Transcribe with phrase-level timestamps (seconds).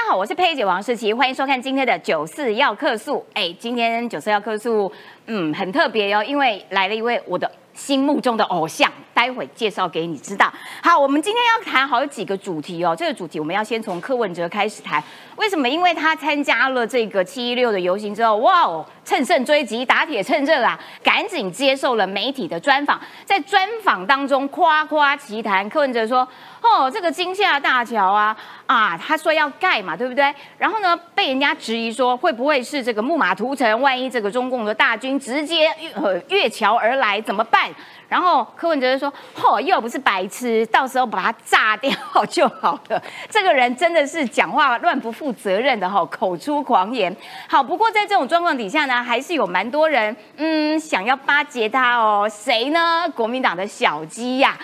[0.00, 3.22] 大家好，我是佩姐王世琪，欢迎收看今天的九四要客诉。
[3.34, 4.90] 哎，今天九四要客诉，
[5.26, 10.50] 嗯，很特别哟，因为来了一位我的心目中的偶像，待会介绍给你知道。
[10.82, 15.04] 好，我们今天要谈好几个主题哦，这个主题我们要先从柯文哲开始谈。
[15.36, 15.68] 为什么？
[15.68, 26.26] 因为他参加了这个七一六的游行之后，哇哦，乘胜追击，打铁趁热啊，赶紧接受了媒体的专访，在专访当中夸夸其谈，柯文哲说。
[26.60, 28.36] 哦，这个金厦大桥啊，
[28.66, 30.34] 啊，他说要盖嘛，对不对？
[30.58, 33.80] 然后呢，被人家质疑说会不会是这个木马屠城？
[33.80, 37.70] 万一这个中共的大军直接越越桥而来怎么办？
[38.10, 41.92] 然后柯文哲就说：“嚯，又不是白痴，到时候把它炸掉
[42.28, 43.00] 就好了。”
[43.30, 47.16] 这个人真的是讲话乱不负责任的哈，口出狂言。
[47.48, 52.28] 好，不过在这种状况底下呢，还是有蛮多人嗯想要巴结他哦。
[52.28, 53.06] 谁呢？
[53.14, 54.58] 国民党的小鸡呀，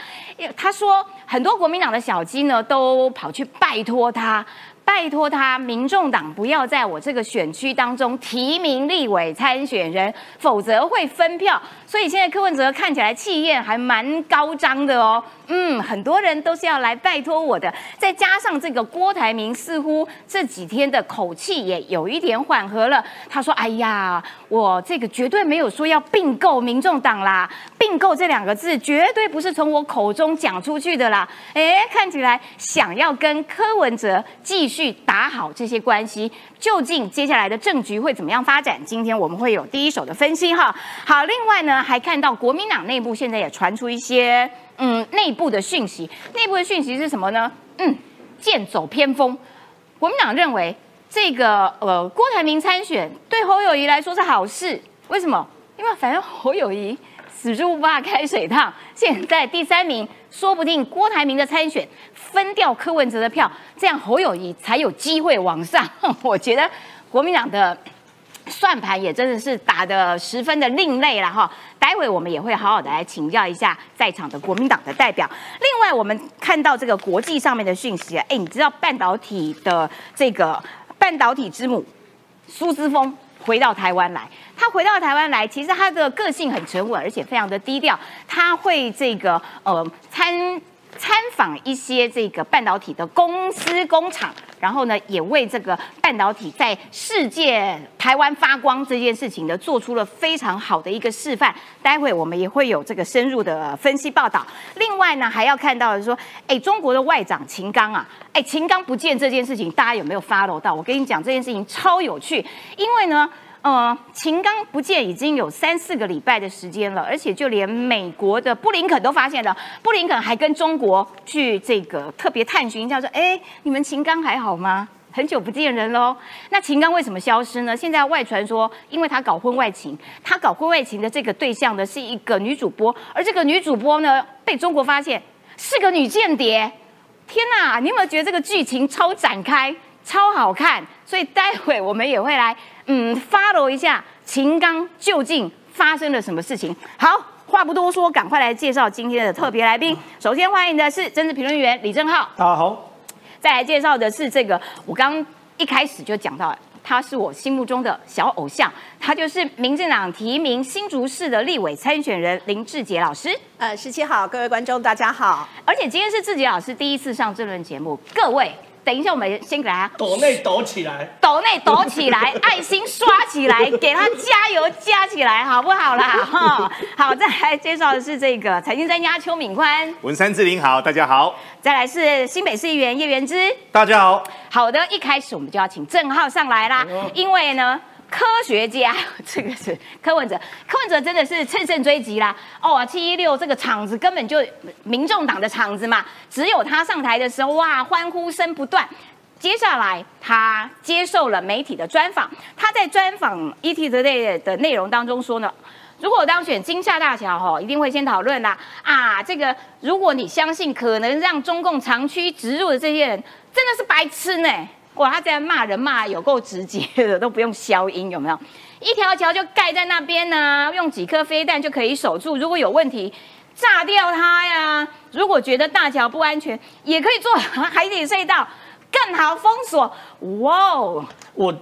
[0.57, 4.45] 他说很多国民党的小鸡呢都跑去拜托他。
[4.87, 11.60] 拜托他，民众党不要在我这个选区当中提名立委参选人，否则会分票。
[11.85, 15.23] 所以现在柯文哲看起来气焰还蛮高涨的哦。
[15.49, 17.73] 嗯，很多人都是要来拜托我的。
[17.99, 23.05] 再加上这个郭台铭，似乎这几天的口气也有一点缓和了。
[23.29, 34.76] 他说：“哎呀，我这个绝对没有说要并购民众党啦，并购这两个字绝对不是从我口中讲出去的啦。”哎，看起来想要跟柯文哲继续。
[34.77, 38.79] 去打好这些关系，究竟接下来的政局会怎么样发展？
[38.85, 40.74] 今天我们会有第一手的分析哈。
[41.07, 47.51] 好，另外呢，还看到国民党内部现在也传出一些嗯内部的讯息，内部的讯息是什么呢？
[47.79, 47.97] 嗯，
[48.38, 49.37] 剑走偏锋。
[49.99, 50.77] 国民党认为
[51.09, 55.49] 这个呃郭台铭参选对侯友谊来说是好事，为什么？
[55.79, 56.97] 因为反正侯友谊。
[57.38, 65.87] 死猪不怕开水烫，现在第三名，说不定郭台铭的参选分掉柯文哲的票，这样侯友谊才有机会往上。
[66.22, 66.69] 我觉得
[67.10, 67.76] 国民党的
[68.47, 71.50] 算盘也真的是打得十分的另类了哈。
[71.78, 75.28] 待会我们也会好好的来请教一下在场的国民党的代表。
[75.60, 80.60] 另外，我们看到这个国际上面的讯息啊，哎，你知道半导体的这个
[80.98, 81.84] 半导体之母
[82.48, 84.28] 苏姿峰回到台湾来。
[84.56, 87.98] 他回到台湾来，其实他的个性很沉稳，而且非常的低调。
[88.26, 90.60] 他会这个呃参
[90.96, 101.54] 参访一些这个半导体的公司工厂，然后呢也为这个半导体在世界台湾发光这件事情呢做出了非常好的一个示范。
[101.82, 104.46] 待会我们也会有这个深入的分析报道。
[104.76, 110.74] 另外呢还要看到的是说，哎，中国的外长秦刚啊，哎，秦刚不见这件事情，大家有没有 follow 到？
[110.74, 112.44] 我跟你讲这件事情超有趣，
[112.76, 113.30] 因为呢。
[113.66, 124.88] 呃，秦刚不见已经有三四个礼拜的时间了，而且就连美国的布林肯都发现了，布林肯还跟中国去这个特别探寻，叫做哎，你们秦刚还好吗？
[125.10, 126.16] 很久不见人喽。
[126.50, 127.76] 那秦刚为什么消失呢？
[127.76, 135.21] 现在外传说，因为他搞婚外情，他搞婚外情的这个对象呢是一个女主播，而这个女主播呢被中国发现
[135.56, 136.71] 是个女间谍。
[137.26, 139.75] 天哪，你有没有觉得这个剧情超展开、
[140.05, 140.87] 超好看？
[141.05, 142.56] 所以待会我们也会来。
[142.86, 146.74] 嗯，follow 一下秦刚究竟发生了什么事情？
[146.97, 149.97] 好，话不多说，赶快来介绍今天的特别来宾。
[150.20, 152.92] 首先欢迎的是政治评论员李正浩，大家好。
[153.41, 155.25] 再来介绍的是这个，我刚
[155.56, 163.36] 一开始就讲到，他是我心目中的小偶像，他就是民进党提名新竹市的立委参选人林志杰老师。
[163.58, 168.52] 呃，十七号各位观众大家好，而且今天是志杰老师第一次上这轮节目，各位。
[168.86, 176.24] 等一下，我们先给他抖内抖起来，抖内抖起来，爱心刷起来，给他加油加起来，好不好啦？
[176.24, 181.34] 哈，好，再来介绍的是这个财经专家邱敏宽，文山志玲好，大家好。
[181.60, 184.22] 再来是新北市议员叶元之，大家好。
[184.52, 187.80] 好的，一开始我们就要请郑浩上来啦，因为呢。
[188.11, 188.94] 科学家，
[189.27, 192.34] 这个是柯文哲，柯文哲真的是乘胜追击啦！
[192.61, 194.44] 哦，七一六这个场子根本就
[194.84, 198.89] 民众党的场子嘛，只有他上台的时候，哇，欢呼声不断。
[199.39, 205.52] 接下来他接受了媒体的专访，他在专访 ET 的内的内容当中说呢，
[206.00, 208.56] 如果当选金厦大桥，哈，一定会先讨论啦。
[208.82, 214.49] 啊，这个如果你相信可能让中共长驱直入的这些人，真的是白痴呢。
[214.96, 218.38] 哇，他这样骂人骂有够直接的，都不用消音，有没有？
[218.81, 222.37] 一条桥就盖在那边呢，用几颗飞弹就可以守住。
[222.37, 223.12] 如果有问题，
[223.54, 224.87] 炸掉它呀。
[225.12, 228.46] 如果觉得大桥不安全，也可以做海底隧道，
[228.93, 229.94] 更好封锁。
[230.40, 231.04] 哇哦，
[231.34, 231.54] 我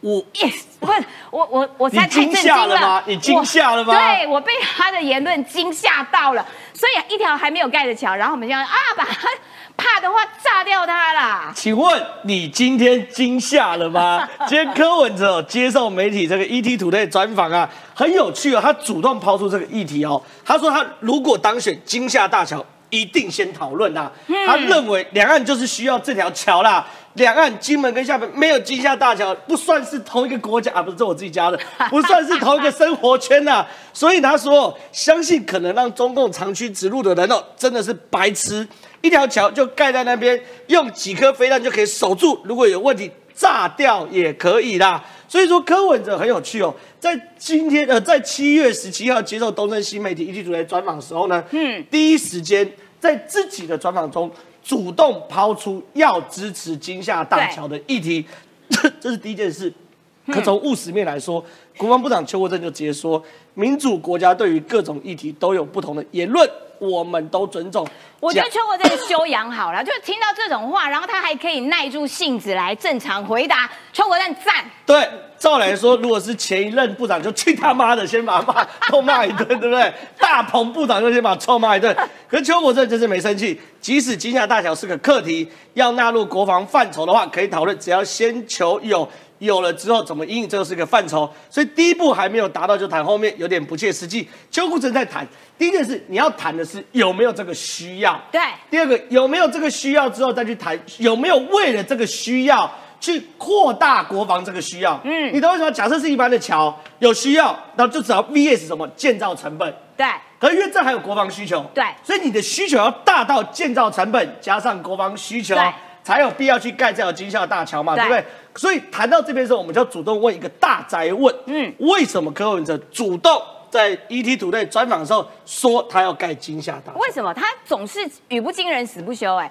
[0.00, 3.94] 我 yes，不是我我我才太震惊了，你惊吓了吗？
[3.94, 6.46] 对我被他的言论惊吓到了。
[6.74, 9.28] 所以一条还没有盖的桥，然后我们就啊把它。
[9.76, 11.52] 怕的话炸掉它啦。
[11.54, 14.28] 请问你今天惊吓了吗？
[14.48, 18.60] 今天柯文哲接受媒体这个 ET 土队专访啊，很有趣哦。
[18.62, 24.10] 他主动抛出这个议题哦，他说他如果当选金厦大桥，一定先讨论啊。
[24.46, 26.86] 他认为两岸就是需要这条桥啦。
[27.14, 31.60] 两岸金门跟厦门没有金厦大桥，不算是同一个国家啊，不是这我自己家的，
[31.90, 33.66] 不算是同一个生活圈呐。
[33.92, 38.66] 所以他说，相信可能让中共长驱直入的人哦，真的是白痴。
[39.02, 45.04] 一条桥就盖在那边，用几颗飞弹就可以守住，如果有问题炸掉也可以啦。
[45.28, 54.30] 所以说柯文哲很有趣哦，在今天呃，在七月十七号接受东森新媒体一体主持专访时候呢，嗯，第一时间在自己的专访中。
[54.64, 58.24] 主动抛出要支持金厦大桥的议题，
[58.70, 59.72] 这 这是第一件事。
[60.28, 61.44] 可从务实面来说，
[61.76, 63.20] 国防部长邱国正就直接说，
[63.54, 66.48] 民主国家对于各种议题都有不同的言论。
[66.82, 67.86] 我们都尊重。
[68.18, 73.70] 我觉得邱国正修养好了， 就是听到这种话，然后他还可以耐住性子来正常回答。
[73.92, 74.64] 邱国正赞。
[74.84, 75.08] 对，
[75.38, 79.92] 照来说，如果是前一任部长，就去他妈的，先把他骂臭骂一顿，对不对？
[80.18, 81.96] 大鹏部长就先把臭骂一顿。
[82.28, 89.08] 可是邱国正就是没生气，即使金厦大小是个课题，要纳入国防范畴的话，可以讨论，只要先求有。
[89.42, 94.28] 有了之后怎么应，这个是个范畴，所以第一步还没有达到就谈后面有点不切实际。
[94.52, 95.26] 邱国正在谈，
[95.58, 98.40] 第一件事你要谈的是有没有这个需要，对。
[98.70, 105.00] 第二个有没有这个需要之后再去谈有没有为了这个需要去扩大国防这个需要。
[105.02, 105.72] 嗯，你懂为什么？
[105.72, 110.06] 假设是一般的桥有需要，那就只要 VS 什么建造成本，对。
[110.38, 111.84] 可是因为这还有国防需求，对。
[112.04, 115.56] 所以你的需求要大到建造成本加上国防需求，
[116.02, 118.24] 才有必要去盖这条金厦大桥嘛，对不对？
[118.54, 123.40] 所以谈到这边的时候，我们就要主动问一个大宅问：嗯，为什么柯文哲主动
[123.70, 126.92] 在 ET 土队专访的时候说他要盖金厦大？
[126.94, 129.34] 为什么他总是语不惊人死不休？
[129.36, 129.50] 哎，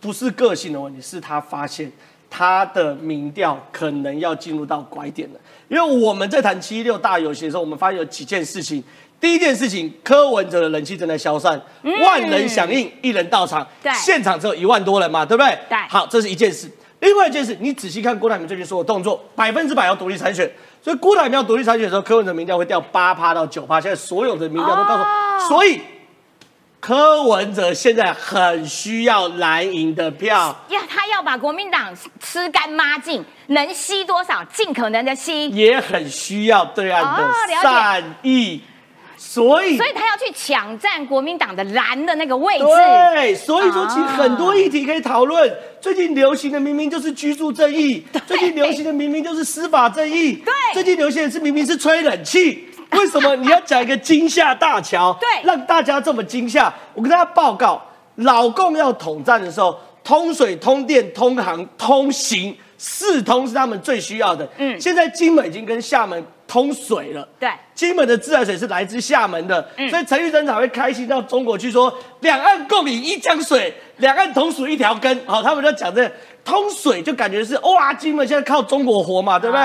[0.00, 1.90] 不是个性的问题，是他发现
[2.30, 5.40] 他的民调可能要进入到拐点了。
[5.68, 8.82] 因为我们在谈七六大游行的时候，我们发现有几件事情。
[9.20, 11.60] 第一件事情，柯文哲的人气正在消散，
[12.02, 15.58] 万人响应，一人到场，对，现场只有一万多人嘛，对不对？
[15.68, 16.70] 对，好，这是一件事。
[17.00, 20.50] 另外一件事，你仔细看郭台铭最近所有动作，百分之百要独立参选。
[20.82, 23.78] 所以郭台铭要独立参选的时候，柯文哲民调会掉八趴到九趴。
[23.78, 25.80] 现在所有的民调都告诉我，所以
[26.78, 30.64] 柯文哲现在很需要蓝营的票。
[30.70, 35.50] 呀，他要把国民党吃干抹净，能吸多少尽可能的吸。
[35.50, 37.30] 也很需要对岸的
[37.62, 38.62] 善意。
[39.22, 42.64] 所以，所以他要去抢占国民党的蓝的那个位置。
[42.64, 45.54] 对，所以说其实很多议题可以讨论。
[45.78, 50.36] 最近流行的明明就是居住正义， 最近流行的明明就是司法正义。
[50.36, 52.66] 对，最近流行的是明明是吹冷气。
[52.92, 55.14] 为什么你要讲一个惊吓大桥？
[55.20, 56.72] 对，让大家这么惊吓。
[56.94, 57.80] 我跟大家报告，
[58.16, 62.56] 老共要统战的时候，通水、通电、通航、通行。
[62.82, 64.48] 四通是他们最需要的。
[64.56, 67.26] 嗯，现在金门已经跟厦门通水了。
[67.38, 75.24] 对，金门的自来水是来自厦门的，所以陈玉珍才会开心到中国去说，两岸共饮一江水，两岸同属一条根。
[75.26, 76.10] 好，他们就讲这
[76.44, 79.62] 通水，就感觉是哇，金门现在靠中国活嘛，对不对？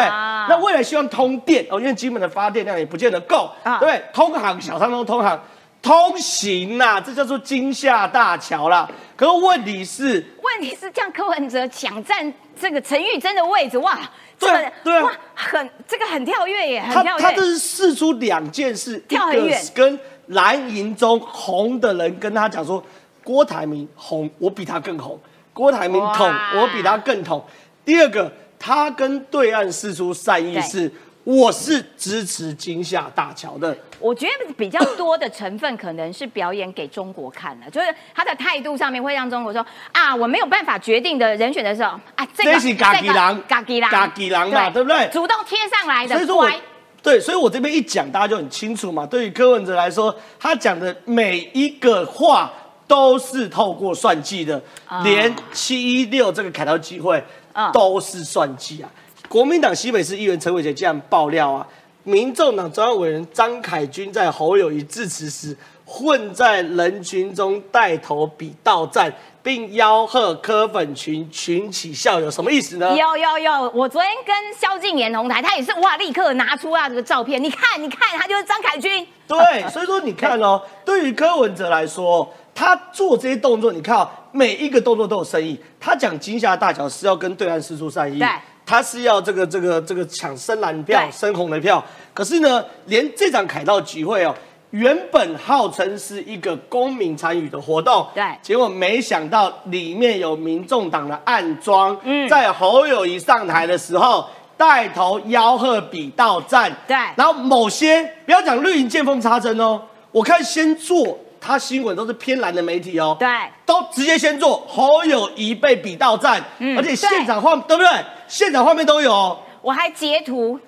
[0.47, 4.03] 那未来希望通电哦，因为金门的发电量也不见得够，对不对？
[4.13, 5.43] 通航小三通通航。
[5.81, 8.89] 通行呐，这叫做金厦大桥啦。
[9.15, 13.99] 可是问题是，问题是这样，柯文哲抢占这个陈玉珍的位置，哇，
[14.39, 22.83] 对对啊，很这个很跳跃耶，他他这是试出两件事，跳很远，跟蓝营中红的人跟他讲说，
[23.23, 25.17] 郭台铭红，我比他更红；
[25.53, 27.43] 郭台铭统，我比他更统。
[27.83, 30.91] 第二个，他跟对岸试出善意是。
[31.25, 33.75] 我是支持金厦大桥的。
[33.99, 45.09] 我觉得比较多的成分可能是表演给中国看的，就是他的态度上面会让中国说啊，我没有办法决定的人选的时候啊，这个是嘎吉狼，嘎吉狼，嘎吉狼嘛，对不对？
[45.11, 46.15] 主动贴上来的。
[46.15, 46.51] 所以说我
[47.01, 49.03] 对，所以我这边一讲，大家就很清楚嘛。
[49.05, 52.51] 对于柯文哲来说，他讲的每一个话
[52.87, 54.61] 都是透过算计的，
[55.03, 57.23] 连七一六这个砍刀机会
[57.73, 58.89] 都是算计啊。
[59.35, 61.67] 国民党西北市议员陈伟杰竟然爆料啊，
[62.03, 69.13] 民众党中央委员张凯军在侯友谊致辞时，混在人群中带头比道战，
[69.43, 72.95] 并吆喝柯粉群群起效有，什么意思呢？
[72.95, 79.05] 有有有，我昨天跟萧敬言同台，他也是哇，立刻拿出啊这个照片，你看你看，他就是张凯军。
[79.27, 85.59] 对，所以说你看哦，对于柯文哲来说，他做这些动作，你看每一个动作都有深意。
[85.77, 88.23] 他讲金厦大桥是要跟对岸示出善意。
[88.65, 88.71] 对。
[88.75, 94.33] 他是要这个这个这个抢深蓝票、深红的票，可是呢，连这场凯道集会哦，
[94.71, 98.23] 原本号称是一个公民参与的活动，对。
[98.41, 102.27] 结果没想到里面有民众党的暗装，嗯。
[102.27, 106.97] 在侯友谊上台的时候带头吆喝比到站，对。
[107.15, 109.81] 然后某些不要讲绿营见缝插针哦，
[110.11, 113.27] 我看先做他新闻都是偏蓝的媒体哦，对，
[113.65, 117.89] 都直接先做侯友谊被比到站，嗯而且现场画对不对？
[118.27, 119.39] 现场画面都有哦。
[119.61, 120.59] 我还截图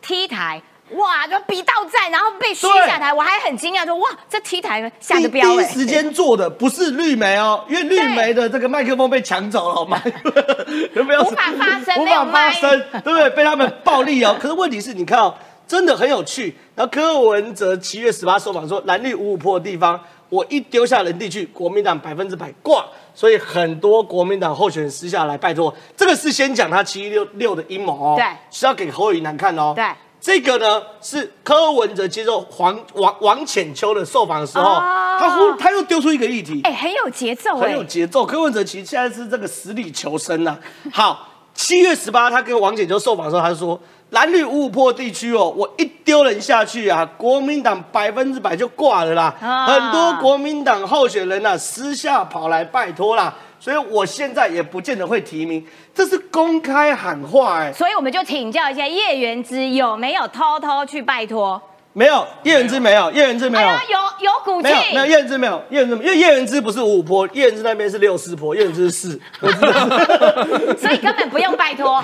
[0.00, 10.02] T 台，哇，就比到站，然后被虚对下台，我还很惊讶，说哇，这 T 台下第的标哎，第一时间做的不是绿媒哦，因为绿媒的这个麦克风被抢走了，好吗？
[10.94, 11.22] 有没有？
[11.22, 12.70] 无法发声无法发没有麦声，
[13.02, 13.30] 对不对？
[13.30, 14.36] 被他们暴力哦。
[14.38, 15.34] 可是问题是，你看哦，
[15.66, 16.54] 真的很有趣。
[16.74, 19.98] 然后柯文哲七月十八受访说，蓝绿五五破的地方，
[20.32, 22.86] 我一丢下人地去，国民党百分之百挂。
[23.14, 29.84] 所以很多国民党候选人私下来拜托，这个是先讲他七一六六的阴谋哦，对是要给侯友宜难看哦，对。
[30.18, 38.24] 这个呢是柯文哲接受黄王王浅秋的受访的时候，哦他忽他又丢出一个议题，哎，很有节奏很哎，有节奏。
[38.24, 40.56] 柯文哲其实现在是这个死里求生呐、
[40.92, 43.78] 好，七月十八，他跟王姐就受访的时候，他就说
[44.10, 49.34] 蓝绿五五坡地区哦，我一丢人下去啊，国民党百分之百就挂了啦。
[49.40, 61.60] 啊很多国民党候选人呐、私下跑来拜托啦，所以我现在也不见得会提名，这是公开喊话哎、所以我们就请教一下叶元之有没有偷偷去拜托？
[61.94, 63.68] 没有叶元之没有，叶元之没有。
[63.68, 69.20] 有有骨气没，有没有叶元之没有叶元之没有，因为叶元之不是五五坡，叶元之那边是六四坡，叶元之是四，
[70.78, 72.02] 所以根本不用拜托，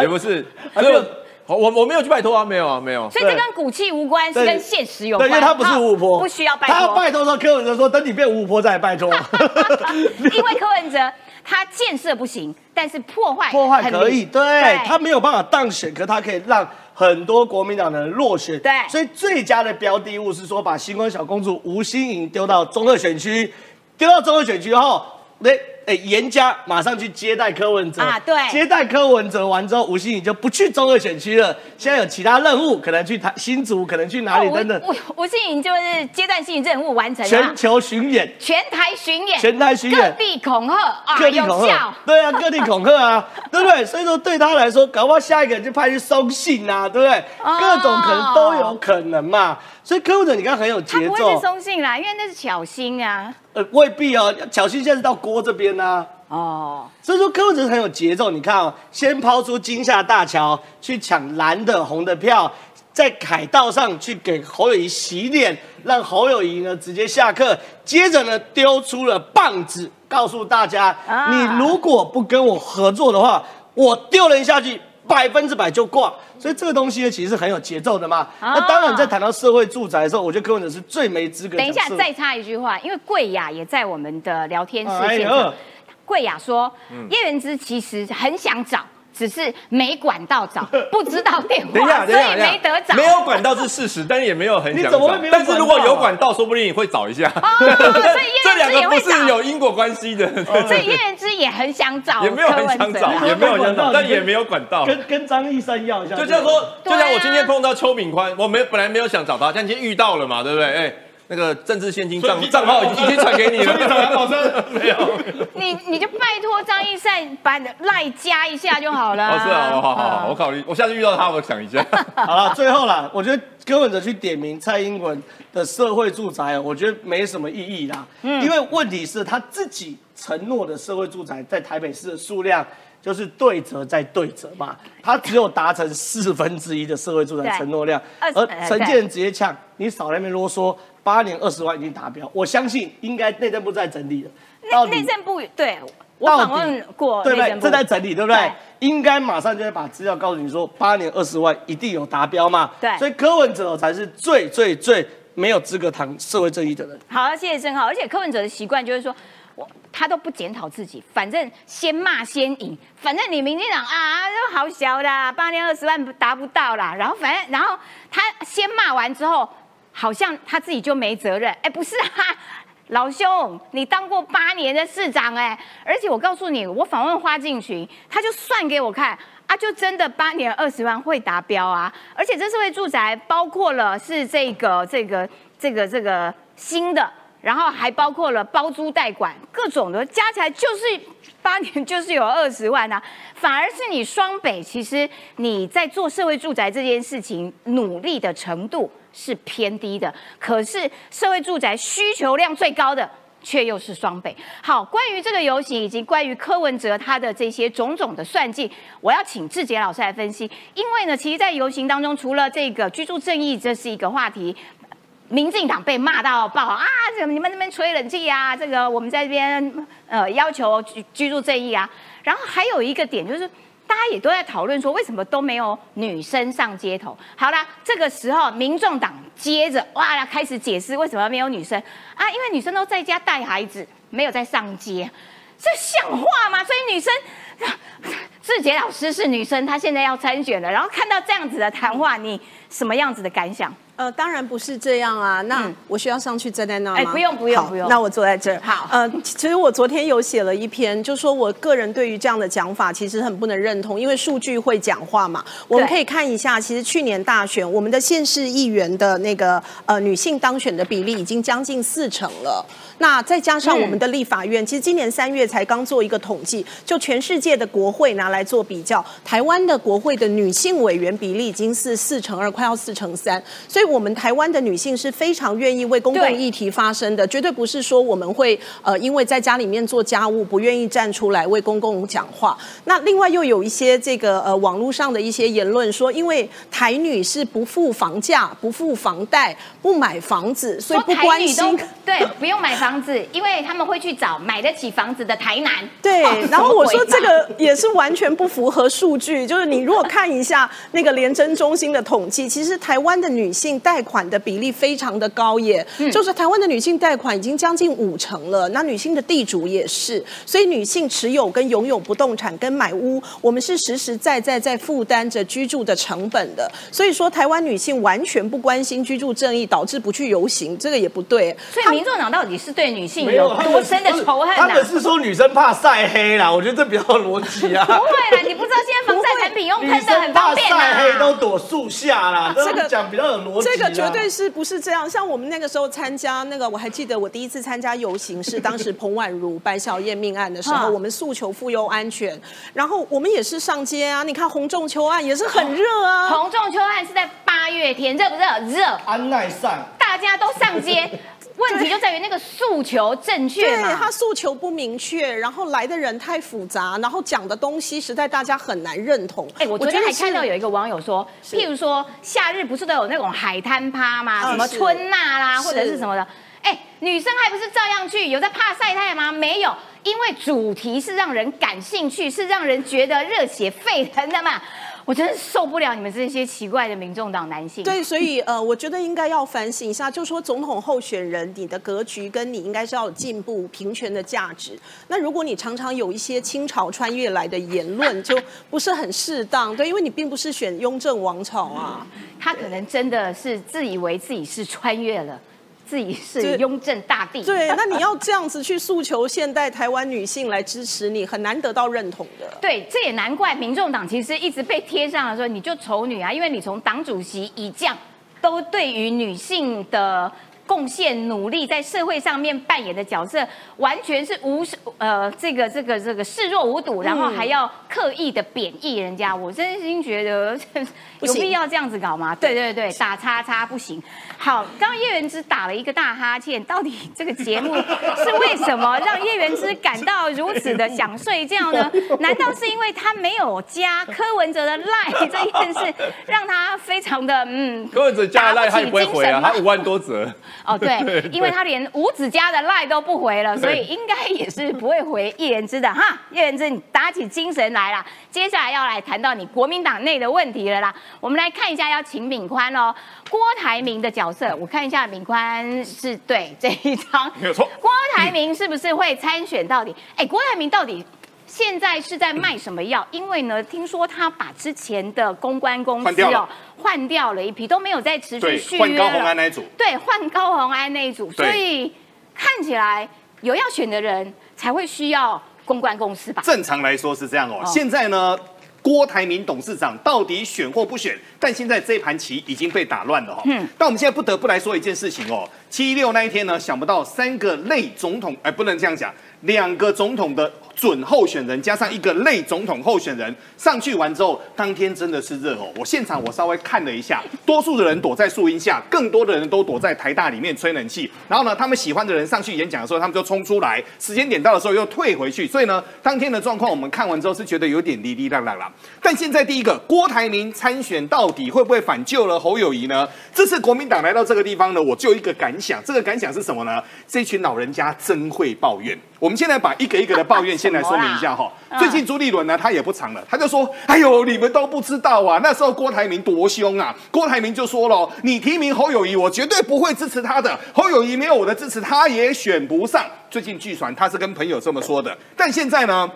[0.00, 1.04] 也不是，还有所以
[1.46, 3.08] 我我我没有去拜托啊，没有啊，没有。
[3.10, 5.40] 所以这跟骨气无关，是跟现实有对，关。
[5.40, 6.96] 因为他不是五五坡，不需要拜他要托。
[6.96, 9.10] 拜托的时候，柯文哲说等你变五五坡再来拜托。
[10.20, 10.98] 因为柯文哲
[11.42, 18.58] 他建设不行，但是破坏破坏很可以，厉对他没有办法当选，可他可以让很多国民党的人落选。
[18.58, 23.54] 对所以最佳的标的物是说把星光小公主吴欣颖丢到中二选区，
[23.96, 25.06] 丢到中二选区后，
[25.38, 25.50] 那
[25.88, 38.30] 哎严家马上去接待柯文哲啊对接待柯文哲完之后，吴欣颖就不去中二选区了，现在有其他任务，可能去台新竹，可能去哪里哦等等，吴吴吴信颖就是阶段性任务完成全，球巡演。
[38.38, 41.94] 全台巡演，全台巡演各地恐吓啊，各地恐吓，。
[42.04, 43.84] 对啊，各地恐吓啊，对不对？
[43.86, 47.18] 所以说对他来说，搞不好下一个人就派去松信啊，对不对？
[47.42, 49.56] 哦各种可能都有可能嘛。
[49.82, 53.32] 所以柯文哲你看很有节他不会是奏，松信啦，因为那是巧心啊。
[53.54, 54.34] 呃，未必哦。
[54.50, 58.30] 巧心现在是到郭这边呐、哦，所以说柯文哲很有节奏。
[58.30, 62.52] 你看哦，先抛出金厦大桥去抢蓝的红的票。
[62.92, 67.56] 在凯道上去给侯友谊洗脸，让侯友谊呢直接下课。
[67.84, 73.40] 接着呢丢出了棒子，告诉大家：啊你如果不跟我合作的话，
[73.74, 76.12] 我丢人下去百分之百就挂。
[76.38, 78.18] 所以这个东西呢，其实是很有节奏的嘛。
[78.38, 85.52] 啊那当然，在谈到社会住宅的时候，我觉得柯文哲是最没资格等一下再插一句话，因为贵雅也在我们的聊天室。
[86.04, 88.80] 贵雅说，嗯叶元之其实很想找，
[89.18, 92.94] 只是没管道找， 不知道电等一下，话，等一下，所以没得找。
[92.94, 95.26] 没有管道是事实，但也没有很想找你怎么会没。
[95.26, 97.28] 有但是如果有管道，说不定你会找一下。
[97.34, 104.84] 哦，所以叶这两个不是，有因果关系的，所以叶元之也很想找， 也没有很想找，也没有想找，但也没有管道。
[104.84, 106.14] 跟跟张一山要一下。
[106.14, 106.52] 就像说，
[106.84, 110.66] 就像我今天碰到邱敏宽，我没本来没有想找他，但今天遇到了嘛，对不对？
[110.68, 110.94] 哎，
[111.28, 114.96] 那个政治现金账账号已经已经传给你了， 没有。
[115.54, 119.28] 你你就拜托张一善把赖加一下就好了。
[119.28, 121.84] 哦，是啊，好好好，我嗯考虑，我下次遇到他，我想一下。
[122.16, 128.06] 好了，最后啦，我觉得柯文哲去点名蔡英文的社会住宅，我觉得没什么意义啦。
[128.22, 132.66] 嗯因为问题是他自己承诺的社会住宅在台北市的数量。
[133.00, 138.32] 就是对折再对折嘛，他只有达成四分之一的社会住宅承诺量，而
[138.66, 140.76] 陈建仁直接呛你少在那边啰嗦，
[141.08, 144.30] 八年二十万已经达标，我相信应该内政部在整理了，
[144.86, 145.78] 内内政部对
[146.18, 147.58] 我访问过对不对？
[147.58, 148.36] 正在整理，对不对？
[148.36, 152.70] 对应该马上就会把资料告诉你说，八年二十万一定有达标嘛？
[152.78, 157.00] 对所以柯文哲才是最最最没有资格谈社会正义的人。
[157.08, 157.86] 好，谢谢郑浩。
[157.86, 159.14] 而且柯文哲的习惯就是说，
[159.54, 166.94] 我他都不检讨自己，反正先骂先赢，反正你民进党啊，都好小啦，八年二十万达不到啦。
[166.94, 167.78] 然后反正，然后
[168.10, 169.48] 他先骂完之后，
[169.98, 171.52] 好像他自己就没责任。
[171.60, 172.06] 哎，不是啊。
[172.90, 185.28] 老兄，你当过八年的市长哎、而且我告诉你，我访问花敬群，他就算给我看啊，就真的八年二十万会达标啊，而且这社会住宅包括了是这个这个
[185.58, 187.12] 这个这个新的
[187.42, 191.00] 然后还包括了包租代管，各种的加起来就是
[191.42, 193.02] 八年就是有二十万啊。
[193.34, 203.10] 反而是你双北，其实你在做社会住宅这件事情努力的程度是偏低的，可是社会住宅需求量最高的。
[203.40, 204.36] 却又是双北。
[204.60, 208.70] 好，关于这个游行以及关于柯文哲他的这些种种的算计，
[209.00, 210.50] 我要请志杰老师来分析。
[210.74, 214.54] 因为呢，其实，在游行当中，除了这个居住正义，这是一个话题，
[215.28, 216.84] 民进党被骂到爆啊！
[217.16, 221.88] 怎么你们那边吹冷气啊，这个我们在这边呃要求居居住正义啊。
[222.24, 223.48] 然后还有一个点就是。
[223.88, 227.16] 大家也都在讨论说，为什么都没有女生上街头？
[227.34, 231.82] 好啦，这个时候民众党接着哇开始解释为什么没有女生
[232.14, 232.30] 啊？
[232.30, 235.10] 因为女生都在家带孩子，没有在上街，
[235.58, 236.62] 这像话吗？
[236.62, 237.12] 所以女生，
[238.42, 243.74] 志杰老师是女生，她现在要参选了，然后看到这样子的谈话，你什么样子的感想？
[243.98, 245.42] 呃，当然不是这样啊。
[245.42, 246.96] 那我需要上去站在那吗？
[247.00, 247.88] 哎，不用不用不用。
[247.88, 248.60] 那我坐在这儿。
[248.62, 248.88] 好。
[248.92, 255.44] 呃，其实我昨天有写了一篇，就说我个人对于这样的讲法其实很不能认同，因为数据会讲话嘛。
[255.66, 262.64] 我们可以看一下，其实去年大选，我们的县市议员的那个呃女性当选的比例已经将近四成了。
[262.98, 273.42] 那再加上我们的立法院，其实今年三月才刚做一个统计，就全世界的国会拿来做比较，台湾的国会的女性委员比例已经是四成二，快要四成三。
[273.66, 282.56] 所以，我们台湾的女性是非常愿意为公共议题发声的，绝对不是说我们会呃因为在家里面做家务不愿意站出来为公共讲话。
[282.84, 292.98] 那另外又有一些这个呃网络上的一些言论说，因为台女是不付房价、不付房贷、不买房子，所以不关心，对，不用买房。
[292.98, 295.72] 子，因为他们会去找买得起房子的台南。
[296.02, 299.46] 对， 然后我说这个也是完全不符合数据。
[299.46, 308.68] 就是你如果看一下那个廉政中心的统计，其实台湾的女性贷款的比例非常的高，耶，就是台湾的女性贷款已经将近五成了。
[308.70, 316.70] 那女性的地主也是，所以女性持有跟拥有不动产跟买屋，我们是实实在在在负担着居住的成本的。
[316.90, 321.54] 所以说，台湾女性完全不关心居住正义，导致不去游行，这个也不对。
[321.70, 322.72] 所以民众党到底是？
[322.78, 324.54] 对女性有多深的仇恨？
[324.54, 327.82] 他们是说女生怕晒黑啦，我觉得这比较逻辑啊。
[327.90, 333.67] 不会啦，你不知道现在防晒产品用喷的很方便晒黑都躲树下啦，这个讲比较有逻辑。
[333.76, 335.08] 这个绝对是不是这样？
[335.08, 342.40] 像我们那个时候参加那个，我还记得我第一次参加游行是当时彭婉如白小燕命案的时候，我们诉求妇幼安全，
[342.72, 344.22] 然后我们也是上街啊。
[344.22, 346.30] 你看洪仲秋案也是很热啊。
[346.30, 348.76] 洪仲秋案是在八月天，热不热？
[348.76, 348.84] 热。
[349.04, 351.10] 安耐上，大家都上街。
[351.58, 353.88] 问题就在于那个诉求正确嘛？
[353.88, 359.48] 对，他诉求不明确，然后来的人太复杂，然后讲的东西实在大家很难认同。
[359.58, 364.50] 哎，我昨天还看到有一个网友说，譬如说夏日不是都有那种海滩趴吗？
[364.50, 366.26] 什么春娜啦，或者是什么的？
[366.62, 368.28] 哎，女生还不是照样去？
[368.28, 369.32] 有在怕晒太阳吗？
[369.32, 374.60] 没有，因为主题是让人感兴趣，是让人觉得热血沸腾的嘛。
[375.08, 377.82] 我真的受不了你们这些奇怪的民众党男性。
[377.82, 384.78] 对，所以呃，我觉得应该要反省一下，就说总统候选人，你的格局跟你应该是要有进步、平权的价值。
[385.06, 389.74] 那如果你常常有一些清朝穿越来的言论，就不是很适当。
[389.74, 392.06] 对，因为你并不是选雍正王朝啊，
[392.38, 395.40] 他可能真的是自以为自己是穿越了。
[395.88, 402.46] 自己是雍正大帝，对，那你要这样子去诉求现代台湾女性来支持你，很难得到认同的。
[402.60, 407.96] 对，这也难怪民众党其实一直被贴上了说你就丑女啊，因为你从党主席以降
[408.42, 410.30] 都对于女性的。
[410.68, 413.44] 贡献努力在社会上面扮演的角色，
[413.78, 414.62] 完全是无
[414.98, 420.58] 呃这个这个这个视若无睹，然后还要刻意的贬义人家，我真心觉得
[421.22, 422.34] 有必要这样子搞吗？
[422.34, 424.00] 对对对，打叉叉不行。
[424.36, 431.90] 好，刚刚叶元之打了一个大哈欠，到底这个节目是为什么让叶元之感到如此的想睡觉呢？
[432.20, 435.94] 难道是因为他没有加柯文哲的赖这件事，
[436.26, 437.88] 让他非常的嗯？
[437.88, 440.30] 柯文哲加赖他也不会回啊，他五万多折。
[440.64, 440.98] 哦，对，
[441.32, 446.18] 因为他连吴子嘉的赖都不回了，所以应该也是不会回叶元之的哈。
[446.30, 450.94] 叶元之，你打起精神来了，接下来要来谈到你国民党内的问题了啦。
[451.20, 452.94] 我们来看一下，要请敏宽哦，
[453.30, 457.68] 郭台铭的角色，我看一下，敏宽是对这一张没有错。
[457.80, 459.94] 郭台铭是不是会参选到底？
[460.16, 461.04] 哎，郭台铭到底？
[461.58, 463.04] 现在是在卖什么药？
[463.10, 469.64] 因为呢，听说他把之前的公关公司哦换掉了一批，都没有再持续续约换高红安那一组。
[469.76, 471.92] 对，换高红安那一组，所以
[472.32, 473.08] 看起来
[473.40, 476.40] 有要选的人才会需要公关公司吧？
[476.44, 477.60] 正常来说是这样哦。
[477.66, 478.38] 现在呢，
[478.80, 481.18] 郭台铭董事长到底选或不选？
[481.40, 483.42] 但现在这一盘棋已经被打乱了哈。
[483.46, 483.66] 嗯。
[483.76, 489.12] 但我们现在不得不来说一件事情哦，七一六那一天呢，想不到三个类总统，哎，不能这样讲，
[489.42, 490.50] 两个总统的。
[490.78, 495.68] 准候选人加上一个类总统候选人上去完之后，当天真的是热哦！
[495.76, 501.10] 我现场我稍微看了一下，多数的人躲在树荫下，更多的人都躲在台大里面吹冷气。
[501.26, 505.48] 然后呢，他们喜欢的人上去演讲的时候，他们就冲出来；时间点到的时候又退回去。
[505.48, 508.72] 所以呢，当天的状况我们看完之后是觉得有点滴滴答答啦。
[509.02, 513.08] 但现在第一个，郭台铭参选到底会不会反救了侯友谊呢？
[513.34, 516.80] 这次国民党来到这个地方呢，我就一个感想，这个感想是什么呢？
[517.08, 518.96] 这群老人家真会抱怨。
[519.18, 521.52] 我们现在把一个一个的抱怨先来说明一下哈。
[521.78, 530.58] 最近朱立伦呢，他也不长了，他就说：“哎呦，你们都不知道啊，那时候郭台铭多凶啊！”郭台铭就说了：“你提名侯友谊，我绝对不会支持他的。
[530.72, 535.16] 侯友谊没有我的支持，他也选不上。”最近据传他是跟朋友这么说的。
[535.36, 536.10] 但现在呢，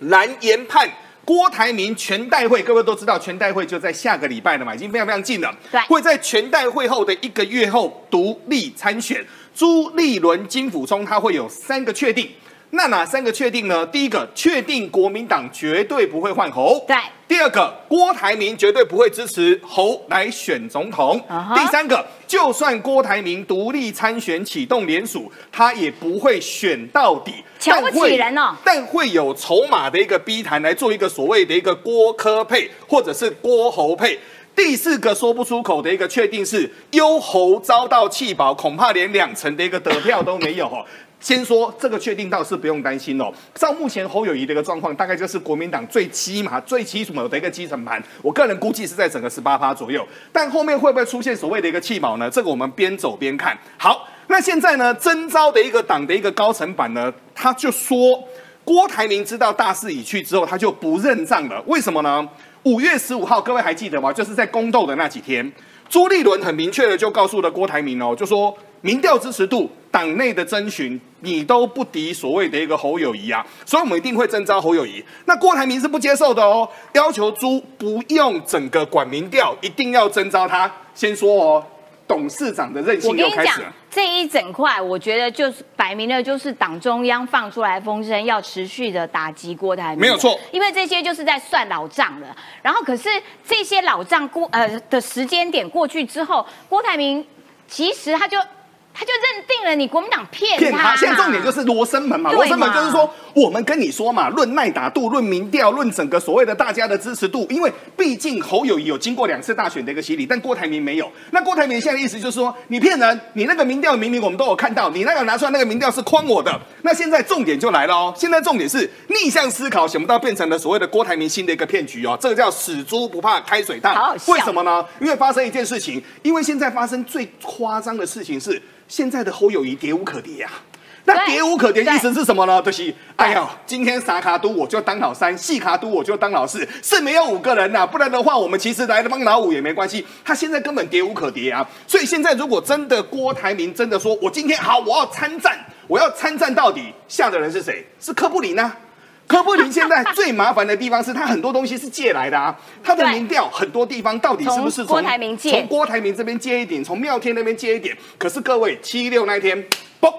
[0.00, 0.88] 蓝研判
[1.24, 5.52] 郭台铭全代会，各位都知道，全代会就在下个礼拜了嘛，已经非常非常近了。
[5.72, 9.24] 对，会在全代会后的一个月后独立参选。
[9.56, 12.28] 朱立伦、金辅聪，他会有三个确定。
[12.70, 13.86] 那哪三个确定呢？
[13.86, 16.84] 第一个，确定国民党绝对不会换侯。
[16.86, 16.94] 对。
[17.26, 21.18] 第二个，郭台铭绝对不会支持侯来选总统。
[21.54, 27.32] 第三个，就算郭台铭独立参选启动联署，他也不会选到底。
[27.58, 28.54] 瞧不起人哦。
[28.62, 34.18] 但会有筹码的一个逼谈来做一个所谓的一个郭科配，或者是郭侯配。
[34.56, 40.82] 第四个说不出口的一个确定是，优侯遭到弃保，恐怕连两成的一个得票都没有哦。
[41.18, 43.32] 先说这个确定倒是不用担心哦。
[43.54, 48.02] 照目前侯友谊的一个状况，大概就是国民党最起码最基础的一个基层盘。
[48.22, 50.06] 我个人估计是在整个十八趴左右。
[50.32, 52.30] 但后面会不会出现所谓的一个弃保呢？
[52.30, 53.58] 这个我们边走边看。
[53.78, 58.22] 好，那现在呢，征召的一个党的一个高层版呢，他就说
[58.62, 61.62] 郭台铭知道大势已去之后，他就不认账了。
[61.66, 62.28] 为什么呢？
[62.66, 64.12] 五月十五号，各位还记得吗？
[64.12, 65.52] 就是在宫斗的那几天，
[65.88, 75.00] 朱立伦很明确的就告诉了郭台铭哦，就说民调支持度、党内的征询，你都不敌所谓的一个侯友谊啊，所以我们一定会征召侯友谊。
[75.26, 80.68] 那郭台铭是不接受的哦，要求朱不用整个管民调，一定要征召他。
[80.92, 81.64] 先说哦。
[82.06, 83.72] 董事长的任性又开始了。
[83.90, 90.00] 这一整块，我觉得就是摆明了，就是党中央放出来风声，要持续的打击郭台铭。
[90.00, 92.36] 没有错，因为这些就是在算老账了。
[92.62, 93.08] 然后，可是
[93.46, 97.26] 这些老账过呃的时间点过去之后，郭台铭
[97.66, 98.38] 其实他就。
[98.98, 102.32] 他就认定了你国民党骗他，现在重点就是罗生门嘛。
[102.32, 111.12] 罗生门就是说，我们跟你说嘛，论耐打度，论民调，论整个所谓的大家的支持度，因为毕竟侯友谊有经过两次大选的一个洗礼，但郭台铭没有。
[111.32, 116.58] 那郭台铭现在的意思就是说，你骗人，你那个民调明明我们都有看到，你那个拿出来那个民调是诓我的。
[116.80, 122.16] 那现在重点就来了哦，现在重点是逆向思考，想不到变成了所谓的郭台铭新的一个骗局哦。
[122.18, 124.82] 这个叫死猪不怕开水烫，为什么呢？
[125.02, 128.62] 因为发生一件事情，因为现在发生最夸张的事情是。
[128.88, 130.50] 现在的侯友谊跌无可跌啊，
[131.04, 132.62] 那跌无可跌意思是什么呢？
[132.62, 140.06] 就是哎呀，今天傻卡都我就当老三，细卡都我就当老四，是没有五个人呐，不然的话我们其实来帮老五也没关系。
[140.24, 147.84] 他现在根本跌无可跌啊，所以现在如果真的郭台铭真的说我今天好，我要参战，我要参战到底，下的人是谁？
[148.00, 148.76] 是柯布林啊。
[149.26, 155.50] 柯布林现在最麻烦的地方是他很多东西是借来的啊，他的民调很多地方到底是不是从郭台铭借？
[155.50, 157.96] 从郭台铭这边借一点，从妙天那边借一点。
[158.18, 159.64] 可是各位七六那天，
[160.00, 160.12] 嘣。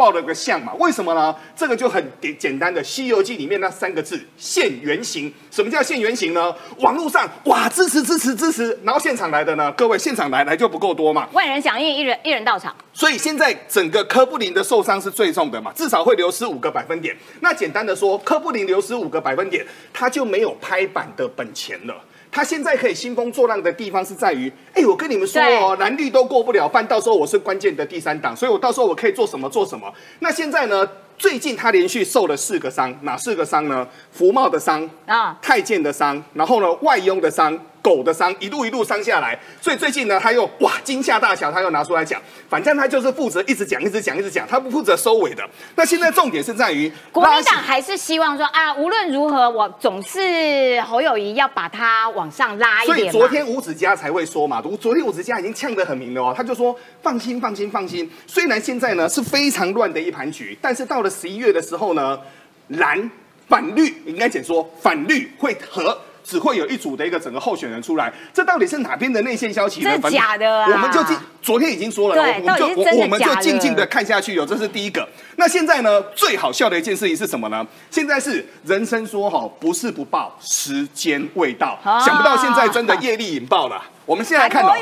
[0.00, 0.72] 报了个相嘛？
[0.78, 1.36] 为什么呢？
[1.54, 5.30] 这个就很简简单的《西游记》里面那三个字现原形。
[5.50, 6.54] 什么叫现原形呢？
[6.78, 9.70] 网络上哇支持支持支持，然后现场来的呢？
[9.72, 11.28] 各位现场来来就不够多嘛？
[11.32, 12.74] 万人响应，一人一人到场。
[12.94, 15.70] 所以现在整个科布林的受伤是最重的嘛？
[15.74, 17.14] 至少会流失五个百分点。
[17.40, 21.94] 那简单的说，科布林流失五个百分点，他就没有拍板的本钱了。
[22.32, 29.92] 他现在可以兴风作浪的地方是在于，哎，我跟你们说哦，蓝绿都过不了半，到时候我是关键的第三党，所以我到时候我可以做什么做什么。
[30.20, 30.88] 那现在呢？
[31.18, 33.86] 最近他连续受了四个伤，哪四个伤呢？
[34.10, 37.58] 福茂的伤啊，太监的伤，然后呢，外佣的伤。
[37.82, 45.42] 狗的伤一路一路伤下来，所以最近呢，他又哇惊吓大桥，他又拿出来讲，反正他就是负责一直讲，一直讲，一直讲，他不负责收尾的。
[45.76, 52.98] 那现在重点是在于，国民党还是希望说啊，无论如何，我总是侯友谊要把他往上拉一点。
[52.98, 58.10] 所以昨天吴子嘉才会说嘛，昨昨天吴子嘉已经呛得很明了哦，他就说放心，放心，放心。
[58.26, 62.20] 虽然现在呢是非常乱的一盘局，但是到了十一月的时候呢，
[62.68, 63.10] 蓝
[63.48, 65.98] 反绿应该讲说反绿会和。
[66.24, 69.90] 只会有一组的一个整个候选人出来，这到底是哪边的内线消息呢？
[70.00, 75.08] 这是假的啊我们就进，昨天已经说了，我们就我我们就静静的看下去哦，这是第一个。
[75.36, 77.66] 那现在呢，最好笑的一件事情是什么呢？
[77.90, 81.78] 现在是人生说哈，不是不报，时间未到。
[81.82, 83.82] 啊想不到现在真的业力引爆了。
[84.06, 84.72] 我们现在看哦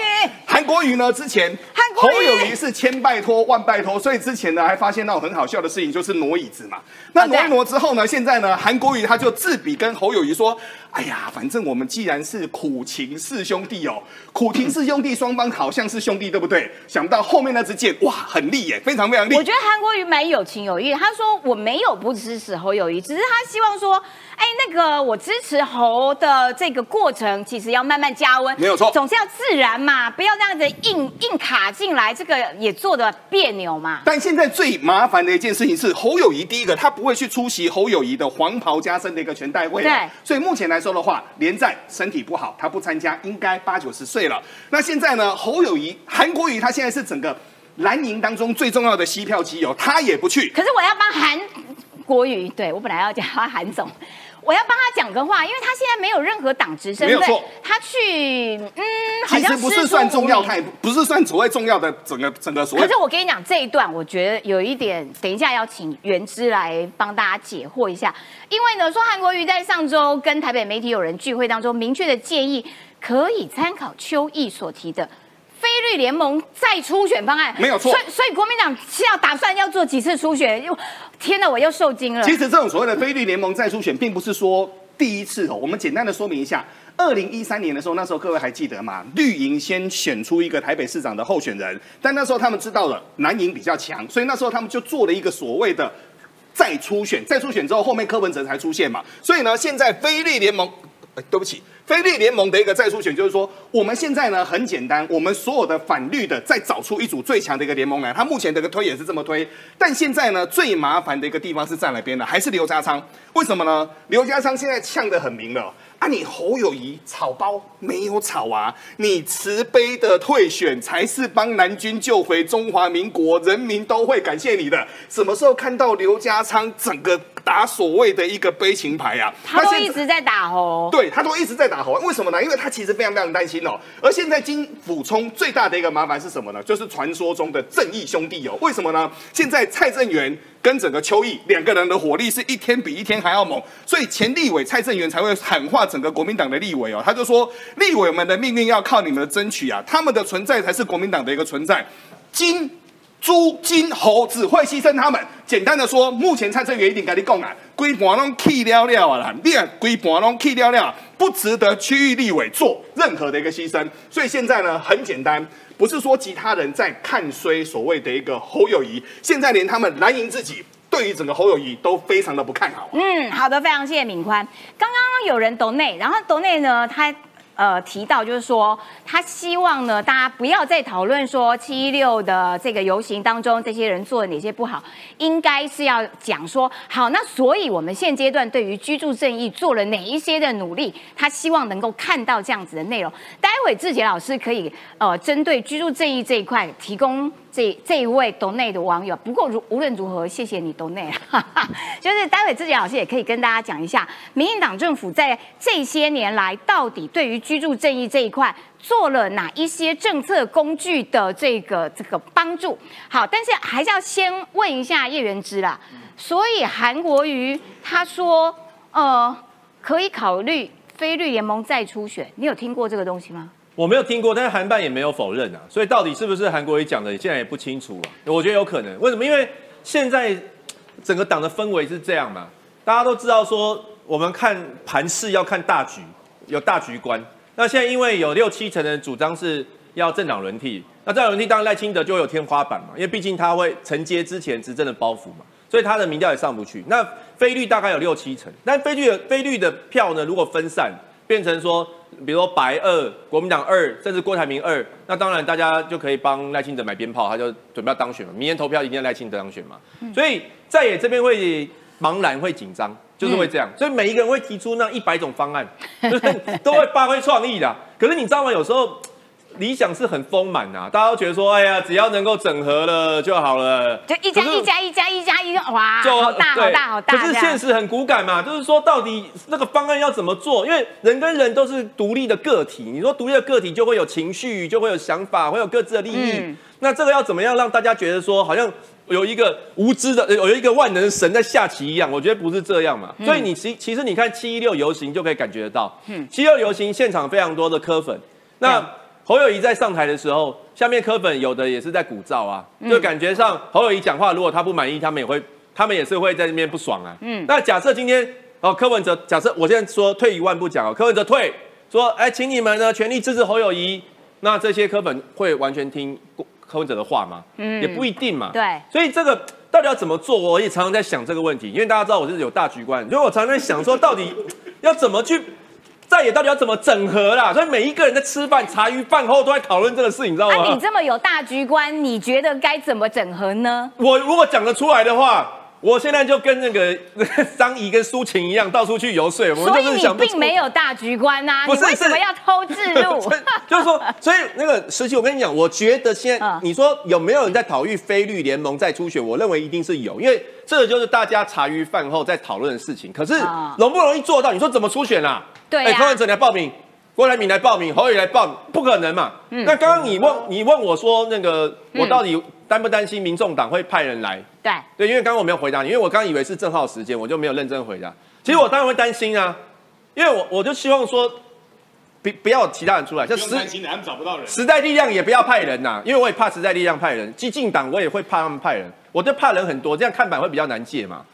[0.59, 6.79] 韩国瑜，呢，之前韩国瑜侯友谊是千拜托万拜托，所以之前呢还发现到很好笑的事情，就是挪椅子嘛。
[7.12, 10.59] 那挪一挪之后呢，现在呢，韩国瑜他就自比跟侯友谊说
[10.90, 16.68] ：“哎呀，反正我们既然是苦情四兄弟哦，苦情四兄弟双方好像是兄弟，对不对？
[16.88, 19.37] 想不到后面那支箭哇，很利耶，非常非常利。
[19.37, 20.92] 我觉得韩国瑜蛮有情有义。
[20.92, 24.03] 他说我没有不支持侯友谊，只是他希望说，
[24.38, 34.03] 哎，那个我支持侯的这个过程，其实要慢慢加温，没有错总是要自然嘛，不要这样子硬硬卡进来，这个也做的别扭嘛。
[34.05, 44.40] 但现在最麻烦的一件事情是，侯友谊第一个他不会去出席侯友谊的黄袍加身的一个全代会了对所以目前来说的话，连战身体不好，他不参加，应该八九十岁了。
[44.70, 47.37] 那现在呢，侯友谊、韩国瑜他现在是整个
[47.79, 50.48] 蓝营当中最重要的吸票机友，他也不去。
[50.51, 51.38] 可是我要帮韩
[52.05, 53.90] 国瑜，对我本来要叫他韩总，
[54.42, 58.85] 我要帮他讲个话，因为他现在没有任何党职身份没有错，他去嗯，
[59.27, 62.87] 好其像实不是算重要，师出无名他也不是算所谓重要的整个整个所谓。
[62.87, 68.14] 可是我跟你讲这一段，我觉得有一点，等一下要请袁之来帮大家解惑一下。
[68.48, 72.64] 因为呢，说韩国瑜在上周跟台北媒体有人聚会当中明确的建议，
[73.01, 75.09] 可以参考邱毅所提的
[75.61, 77.55] 非律联盟再初选方案。
[77.59, 80.62] 没有错所以所以国民党是要打算要做几次初选？
[80.62, 80.77] 又
[81.18, 82.23] 天哪，我又受惊了。
[82.25, 85.55] 其实这种所谓的非律联盟再初选，并不是说第一次哦。
[85.55, 86.64] 我们简单的说明一下，
[86.97, 89.05] 二零一三年的时候，那时候各位还记得吗？
[89.14, 95.90] 绿营先选出一个台北市长的候选人，但那时候他们知道了蓝营比较强，所以那时候他们就做了一个所谓的。
[96.55, 100.68] 再初选，再初选之后，后面柯文哲才出现嘛，所以呢，现在非律联盟，
[101.14, 109.48] 呃对不起，非绿联盟的一个再初选，就是说，我们现在呢很简单，我们所有的反绿的再找出一组最强的一个联盟来，他目前的一个推也是这么推，
[109.79, 112.27] 但现在呢最麻烦的一个地方是在哪边呢？
[112.27, 113.03] 还是刘家昌？
[113.33, 113.88] 为什么呢？
[114.09, 115.72] 刘家昌现在呛得很明了。
[115.98, 118.72] 啊，你侯友谊草包没有草啊！
[118.98, 124.87] 你慈悲的退选才是帮南军救回中华民国，人民都会感谢你的。
[125.09, 129.35] 什么时候看到刘家昌整个打所谓的一个悲情牌啊？
[129.44, 130.88] 他都一直在打吼。
[130.92, 132.42] 对他都一直在打为什么呢？
[132.42, 133.78] 因为他其实非常非常担心哦。
[134.02, 136.62] 而现在金辅冲最大的一个麻烦是什么呢？
[136.62, 138.56] 就是传说中的正义兄弟哦。
[138.60, 139.10] 为什么呢？
[139.32, 147.02] 现在蔡正元跟整个邱毅两个人的火力是一天比一天还要猛，所以前立委蔡正元才会喊话整个国民党的立委哦。
[147.04, 151.86] 他就说，立委们的命运要靠你们的争取啊，他们的存在才是国民党的一个存在。
[152.32, 152.70] 金
[153.20, 155.20] 猪、金、猴只会牺牲他们。
[155.46, 163.88] 简单的说，目前蔡正元一定跟你讲啊，规盘拢弃了了啊啦，你啊规盘拢弃了了，不值得区域立委做任何的一个牺牲。
[164.11, 165.44] 所以现在呢，很简单，
[165.76, 172.90] 不是说其他人在看衰所谓的一个侯友谊，现在连他们蓝营自己对于整个侯友谊都非常的不看好。
[172.92, 174.46] 嗯，好的，非常谢谢敏宽。
[174.76, 177.14] 刚刚有人抖内，然后抖内呢，他
[177.59, 184.81] 呃提到就是说，他希望呢大家不要再讨论说七一六的这个游行当中这些人做了哪些不好，
[185.16, 193.12] 应该是要讲说，好，那所以我们现阶段对于居住正义做了哪一些的努力，他希望能够看到这样子的内容。
[193.40, 197.31] 待会志杰老师可以呃针对居住正义这一块提供。
[197.50, 201.11] 这这一位抖内的网友，不过如无论如何，谢谢你抖内，
[202.00, 212.78] 就是待会自己老师也可以跟大家讲一下，民进党政府在这些年来到底对于居住正义这一块做了哪一些政策工具的这个这个帮助。
[213.08, 215.78] 好，但是还是要先问一下叶元之啦。
[216.16, 218.54] 所以韩国瑜他说，
[218.92, 219.37] 呃，
[219.80, 223.50] 可以考虑非绿联盟再初选，你有听过这个东西吗？
[223.78, 228.10] 我没有听过，但是韩办也没有否认啊，所以到底是不是韩国瑜讲的，现在也不清楚啊。
[228.24, 229.24] 我觉得有可能，为什么？
[229.24, 229.48] 因为
[229.84, 230.36] 现在
[231.04, 232.48] 整个党的氛围是这样嘛，
[232.84, 236.00] 大家都知道说，我们看盘势要看大局，
[236.48, 237.24] 有大局观。
[237.54, 239.64] 那现在因为有六七成的人主张是
[239.94, 246.82] 要政党轮替，那政党轮替当然赖清德就会有天花板嘛，因为毕竟他会承接之前执政的包袱嘛，所以他的民调也上不去。
[246.88, 250.92] 那非绿大概有六七成，但非绿的非绿的票呢，如果分散
[251.28, 251.88] 变成说。
[252.27, 258.33] 比如说白二、国民党二，甚至郭台铭二，那当然大家就可以帮赖清德买鞭炮，他就准备要当选嘛。
[258.33, 259.77] 明年投票一定要赖清德当选嘛。
[260.14, 261.68] 所以在野这边会
[262.01, 263.68] 茫然、会紧张，就是会这样。
[263.77, 265.66] 所以每一个人会提出那一百种方案，
[266.03, 267.75] 就是都会发挥创意的。
[267.99, 268.53] 可是你知道吗？
[268.53, 269.01] 有时候
[269.59, 277.16] 理想是很丰满呐，大家都觉得说，哎呀，只要能够整合了就好了，就一加一加一加一加一，哇，就好大好大好大。
[277.16, 280.64] 可是现实很骨感嘛，就是说到底那个方案要怎么做？
[280.64, 286.33] 因为人跟人都是独立的个体，你说独立的个体就会有情绪，就会有想法，会有各自的利益。
[286.38, 288.73] 嗯那这个要怎么样让大家觉得说，好像
[289.09, 292.09] 有一个无知的，呃有一个万能神在下棋一样？
[292.09, 293.12] 我觉得不是这样嘛。
[293.18, 298.16] 嗯所以你其其实你看七一六游行就可以感觉得到，七六游行现场非常多的科粉，
[298.61, 298.88] 那。
[299.28, 305.38] 侯友谊在上台的时候，下面科粉有的也是在鼓噪啊，嗯就感觉上侯友谊讲话，如果他不满意，他们也会，
[305.74, 307.14] 他们也是会在那边不爽啊。
[307.20, 308.26] 嗯，那假设今天
[308.60, 311.52] 哦，柯文哲，假设我现在说退一万步讲哦，柯文哲退，
[311.92, 314.02] 说哎，请你们呢全力支持侯友谊，
[314.40, 316.18] 那这些科粉会完全听
[316.58, 317.44] 柯文哲的话吗？
[317.58, 318.48] 嗯，也不一定嘛。
[318.54, 319.36] 对所以这个
[319.70, 324.34] 到底要怎么做，我也常常在想这个问题，因为大家知道我是有大局观，所以我常常在想说，到底
[324.80, 325.38] 要怎么去。
[326.09, 327.53] 在野到底要怎么整合啦？
[327.53, 330.64] 所以每一个人在吃饭、茶余饭后都在讨论这个事，你知道吗？
[330.64, 333.90] 啊，你这么有大局观，你觉得该怎么整合呢？
[333.99, 336.97] 我如果讲得出来的话，我现在就跟那个
[337.57, 339.47] 张怡跟苏晴一样，到处去游说。
[339.51, 343.21] 我们所以就是想你并没有大局观呐、不是你为什么要偷制入？
[343.68, 349.25] 就是说，所以那个时期，我跟你讲，我觉得现在嗯你说有没有人在讨论非绿联盟再出选？
[349.25, 353.12] 我认为一定是有，因为这个就是大家茶余饭后在讨论的事情。
[353.12, 354.53] 可是啊容不容易做到？
[354.53, 355.44] 你说怎么出选啊？
[355.70, 356.70] 对啊哎，柯文哲来报名，
[357.14, 359.33] 郭台铭来报名，侯友宜来报名，不可能嘛？
[359.50, 364.42] 嗯那刚刚你问你问我说，那个我到底担不担心民众党会派人来？
[364.62, 368.12] 对，对，因为刚刚我没有回答你，因为我刚刚以为是正好时间，我就没有认真回答。
[368.42, 369.57] 其实我当然会担心啊，
[370.14, 371.31] 因为我我就希望说，
[372.22, 374.46] 不不要其他人出来，像时不用担心的，他们找不到人。
[374.46, 381.24] 时代力量也不要派人呐、因为我也怕时代力量派人，激进党我也会怕他们派人，我就怕人很多，这样看板会比较难借嘛。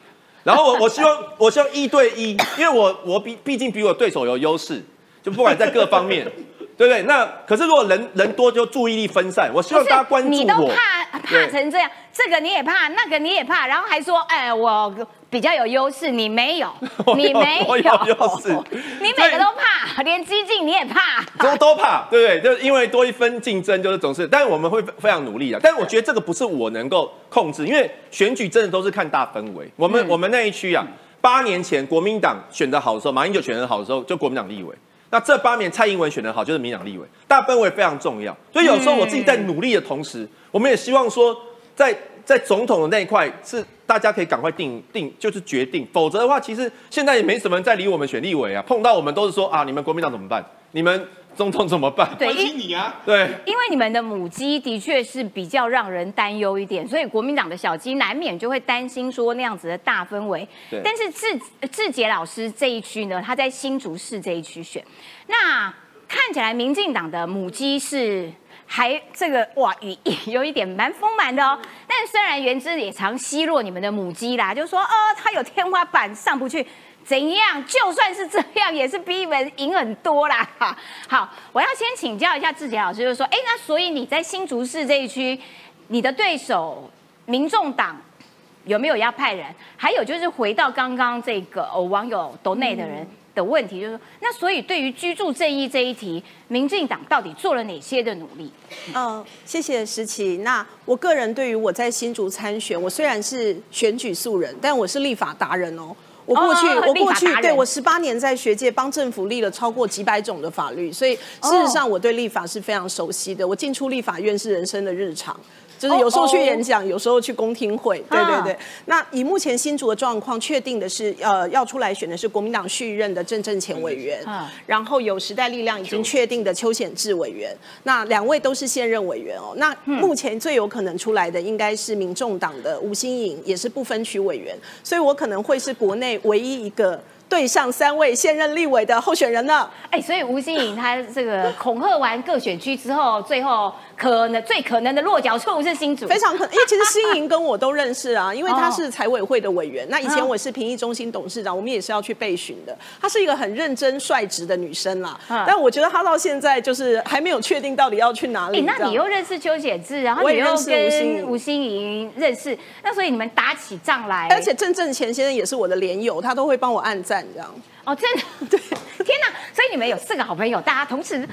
[0.44, 4.84] 然后我我希望我希望一对一，因为我我比毕竟比我对手有优势，
[5.22, 6.24] 就不管在各方面，
[6.76, 7.02] 对不对？
[7.02, 10.54] 那可是如果人人多就注意力分散，我希望大家关注我你都。
[10.68, 14.94] 怕怕成这样，这个你也怕，那个你也怕，然后还说，哎，我
[15.34, 16.72] 比较有优势，你没有
[17.16, 18.56] 你没有我有优势
[19.02, 21.24] 你每个都怕， 连激进你也怕。
[21.40, 22.40] 都都怕，对不对？
[22.40, 25.58] 就是因为多一分竞争，就是总是，但是我们会非常努力的。
[25.60, 29.68] 但是我觉得这个不是我能够控制，因为选举真的都是看大氛围。
[29.74, 30.86] 我们、我们那一区啊，
[31.20, 34.72] 八年前国民党选得好的时候，马英九选得好的时候，就国民党立委。
[35.10, 38.36] 那这八年蔡英文选得好，就是民进党立委，大氛围非常重要。
[38.52, 41.36] 所以有时候我自己在努力的同时，我们也希望说，
[41.74, 41.92] 在
[42.24, 48.62] 在总统的那一块是大家可以赶快定定，就是决定，否则的话，其实现在也没什么人在理我们选立委啊。
[48.66, 50.44] 碰到我们都是说啊，你们国民党怎么办？
[50.72, 52.08] 你们总统怎么办？
[52.18, 53.00] 对，关因心你啊！
[53.04, 60.80] 对，因为你们的母鸡的确是比较让人担忧一点，所以国民党的小鸡难免就会担心说那样子的大氛围对。
[60.82, 61.38] 但是志
[61.70, 64.82] 志杰老师这一区呢，他在新竹市这一区选，
[65.26, 65.72] 那
[66.08, 68.32] 看起来民进党的母鸡是。
[68.66, 71.58] 还这个哇语义有一点蛮丰满的哦，
[71.96, 76.66] 但虽然原之也常奚落你们的母鸡啦，就说哦它有天花板上不去，
[77.04, 77.64] 怎样？
[77.66, 80.48] 就算是这样，也是比你们赢很多啦。
[81.08, 85.38] 好，我要先请教一下志杰老师，就是说，哎，那所以你在新竹市这一区，
[85.88, 86.90] 你的对手
[87.26, 87.96] 民众党
[88.64, 89.46] 有没有要派人？
[89.76, 98.50] 还有就是回到刚刚这个、哦、网友斗内的人的问题，就是说，那所以对于居住正义这一题，民进党到底做了哪些的努力？
[98.94, 100.38] 嗯，谢谢石琪。
[100.38, 105.94] 那我个人对于我在新竹参选，我虽然是选举素人，但我是立法达人哦。
[106.26, 113.46] 我过去，哦我过去对我十八年在学界帮政府立了超过几百种的法律，所以事实上我对立法是非常熟悉的。
[113.46, 115.38] 我进出立法院是人生的日常。
[115.84, 118.56] 就是有时候去演讲，有时候去公听会，对对对。
[118.86, 129.52] 那以目前新竹的状况，确定的是，呃，要出来选的是国民党续任的郑正前委员，嗯然后有时代力量已经确定的邱显志委员，那两位都是现任委员哦。
[129.56, 139.68] 那目前最有可能出来的应该是民众党的吴新颖，也是不分区委员，所以我可能会是国内唯一一个对上三位现任立委的候选人呢。
[139.90, 149.86] 哎，所以吴欣颖他这个恐吓完各选区之后，最后可能最可能的落脚处是新竹，非常可能，因为其实新颖跟我都认识啊， 因为他哦是财委会的委员。
[149.88, 152.76] 那以前嗯我是评议中心董事长，我们也是要去备询的。
[153.00, 158.58] 她是一个很认真率直的女生啦，嗯但我觉得她到现在就是还没有确定到底要去哪里。
[158.60, 167.54] 哎，那你又认识邱显志，然后你又也认识吴欣跟吴心莹认识，那所以你们打起仗来，而且郑正前先生也是我的连友，他都会帮我按赞这样。
[167.84, 168.58] 哦，真的 对，
[169.04, 169.28] 天哪！
[169.52, 171.28] 所以你们有四个好朋友，大家同时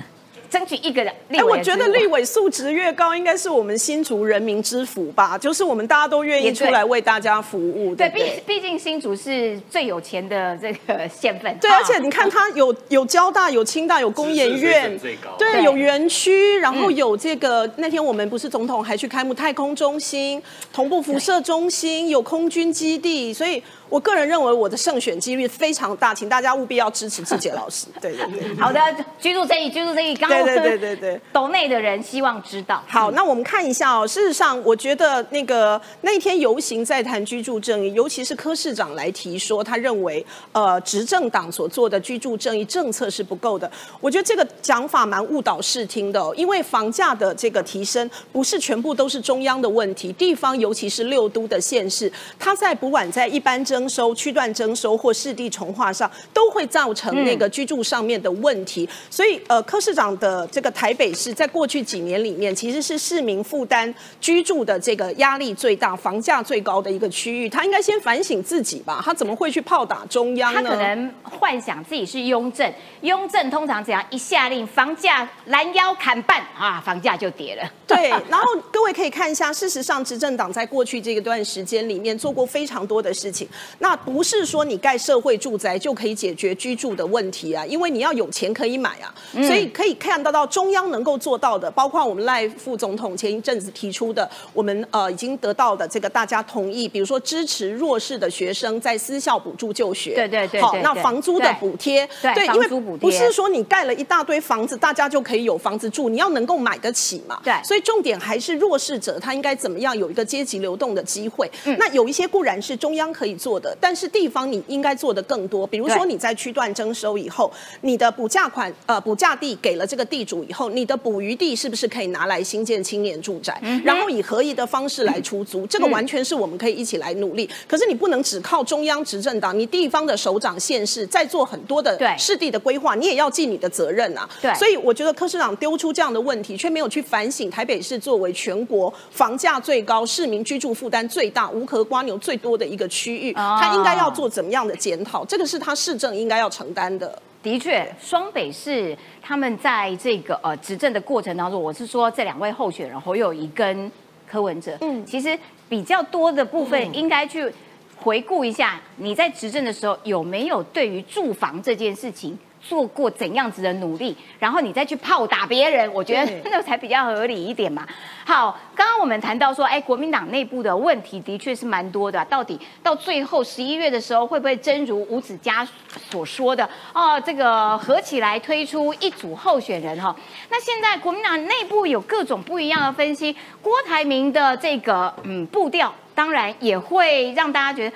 [0.52, 1.10] 争取一个立
[1.40, 1.58] 哎，委。
[1.58, 2.12] 我觉得立。
[2.12, 5.38] 委素质越高，应该是我们新竹人民之福吧。
[5.38, 8.22] 就是我们大家都愿意出来为大家服务，对，毕？
[8.46, 11.58] 毕竟新竹是最有钱的这个 县份。
[11.60, 15.00] 对，而且你看，它有有交大、有清大、有工研院
[15.38, 17.70] 对，有园区，然后有这个。
[17.78, 27.88] 那天我们不是总统还去开幕太空中心、同步辐射中心，有空军基地，所以我个人认为我的胜选几率非常大，请大家务必要支持志杰老师。
[28.00, 28.56] 对对对。
[28.56, 28.80] 好的，
[29.20, 30.16] 居住正义，居住正义。
[30.16, 31.22] 刚刚对对对 对对。
[31.34, 32.82] 岛内的人希望知道。
[32.88, 34.08] 好，那我们看一下哦。
[34.08, 43.70] 事实上，我觉得那个那天游行在谈居住正义，尤其是柯市长来提说，他认为呃执政党所做的居住正义政策是不够的。
[44.00, 58.88] 我觉得这个讲法蛮误导视听的、哦，因为房价的这个提升不是全部都是中央的问题，地方尤其是六都的县市，他在不管在一般征收、区段征收或市地重划上，都会造成那个居住上面的问题。
[59.10, 67.50] 所以呃，柯市长的这个台北市在过去几年里面，其实是市民负担居住的这个压力最大、房价最高的一个区域。
[67.50, 70.70] 他应该先反省自己吧，他怎么会去炮打中央呢他？
[70.70, 77.72] 可能幻想自己是雍正，雍正通常只要一下令房价拦腰砍半啊，房价就跌了。
[77.88, 83.48] 对， 然后各位可以看一下，事实上，执政党在过去这一段时间里面做过非常多的事情。
[83.80, 89.14] 那不是说你盖社会住宅就可以解决居住的问题啊，因为你要有钱可以买啊。
[89.34, 102.68] 所以可以看得到中央能够做到的，包括我们赖副总统前一阵子提出的，我们呃已经得到的这个大家同意，比如说支持弱势的学生在私校补助就学，对对对好，那房租的补贴，对因为
[102.98, 107.40] 不是说你盖了一大堆房子，大家就可以有房子住，你要能够买得起嘛。
[107.44, 111.50] 对所以重点还是弱势者他应该怎么样有一个阶级流动的机会。
[111.66, 115.68] 嗯那有一些固然是中央可以做的，但是地方你应该做的更多。
[115.68, 117.52] 比如说你在区段征收以后，
[117.82, 125.66] 你的补价款呃补价地给了这个地主以后，你的捕鱼地是不是可以拿来新建青年住宅，嗯然后以合宜的方式来出租？
[125.70, 127.50] 这个完全是我们可以一起来努力。
[127.68, 134.28] 可是你不能只靠中央执政党，你地方的首长县市在做很多的对市地的规划，你也要尽你的责任啊。
[134.42, 145.26] 对所以我觉得柯市长丢出这样的问题，却没有去反省台北市作为全国房价最高、市民居住负担最大、无壳瓜牛最多的一个区域，哦他应该要做怎么样的检讨？
[145.26, 147.18] 这个是他市政应该要承担的。
[147.44, 153.92] 的确，双北市他们在这个呃执政的过程当中，我是说这两位候选人侯友谊跟
[154.28, 155.36] 柯文哲，嗯，其实
[155.68, 157.52] 比较多的部分应该去
[157.98, 162.38] 回顾一下，你在执政的时候有没有对于住房这件事情。
[162.62, 167.88] 做过怎样子的努力，然后你再去炮打别人，我觉得对那才比较合理一点嘛。
[168.24, 175.68] 好，刚刚我们谈到说，哎，国民党内部的问题的确是蛮多的啊、到底到最后十一月的时候，会不会真如吴子嘉
[176.10, 180.16] 所说的哦，这个合起来推出一组候选人哈、
[180.50, 187.96] 那现在国民党内部有各种不一样的分析，郭台铭的这个嗯步调，当然也会让大家觉得。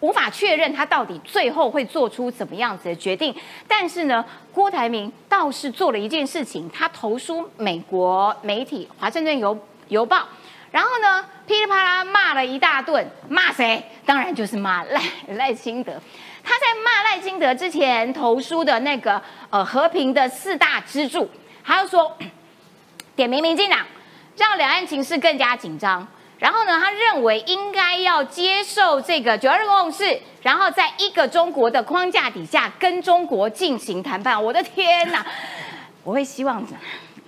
[0.00, 3.34] 无法确认他到底最后会做出怎么样子的决定，
[3.66, 10.16] 但是呢，郭台铭倒是做了一件事情，他投书美国媒体《华盛顿邮邮报》，
[10.70, 13.82] 然后呢，噼里啪啦骂了一大顿，骂谁？
[14.06, 15.92] 当然就是骂赖赖清德。
[16.44, 19.20] 他在骂赖清德之前投书的那个
[19.50, 21.28] 呃和平的四大支柱，
[21.62, 22.16] 还有说
[23.16, 23.80] 点名民进党，
[24.36, 26.06] 让两岸情势更加紧张。
[26.38, 34.42] 然后呢，他认为应该要接受这个九二共识，然后在一个中国的框架底下跟中国进行谈判。
[34.42, 35.24] 我的天哪！
[36.04, 36.64] 我会希望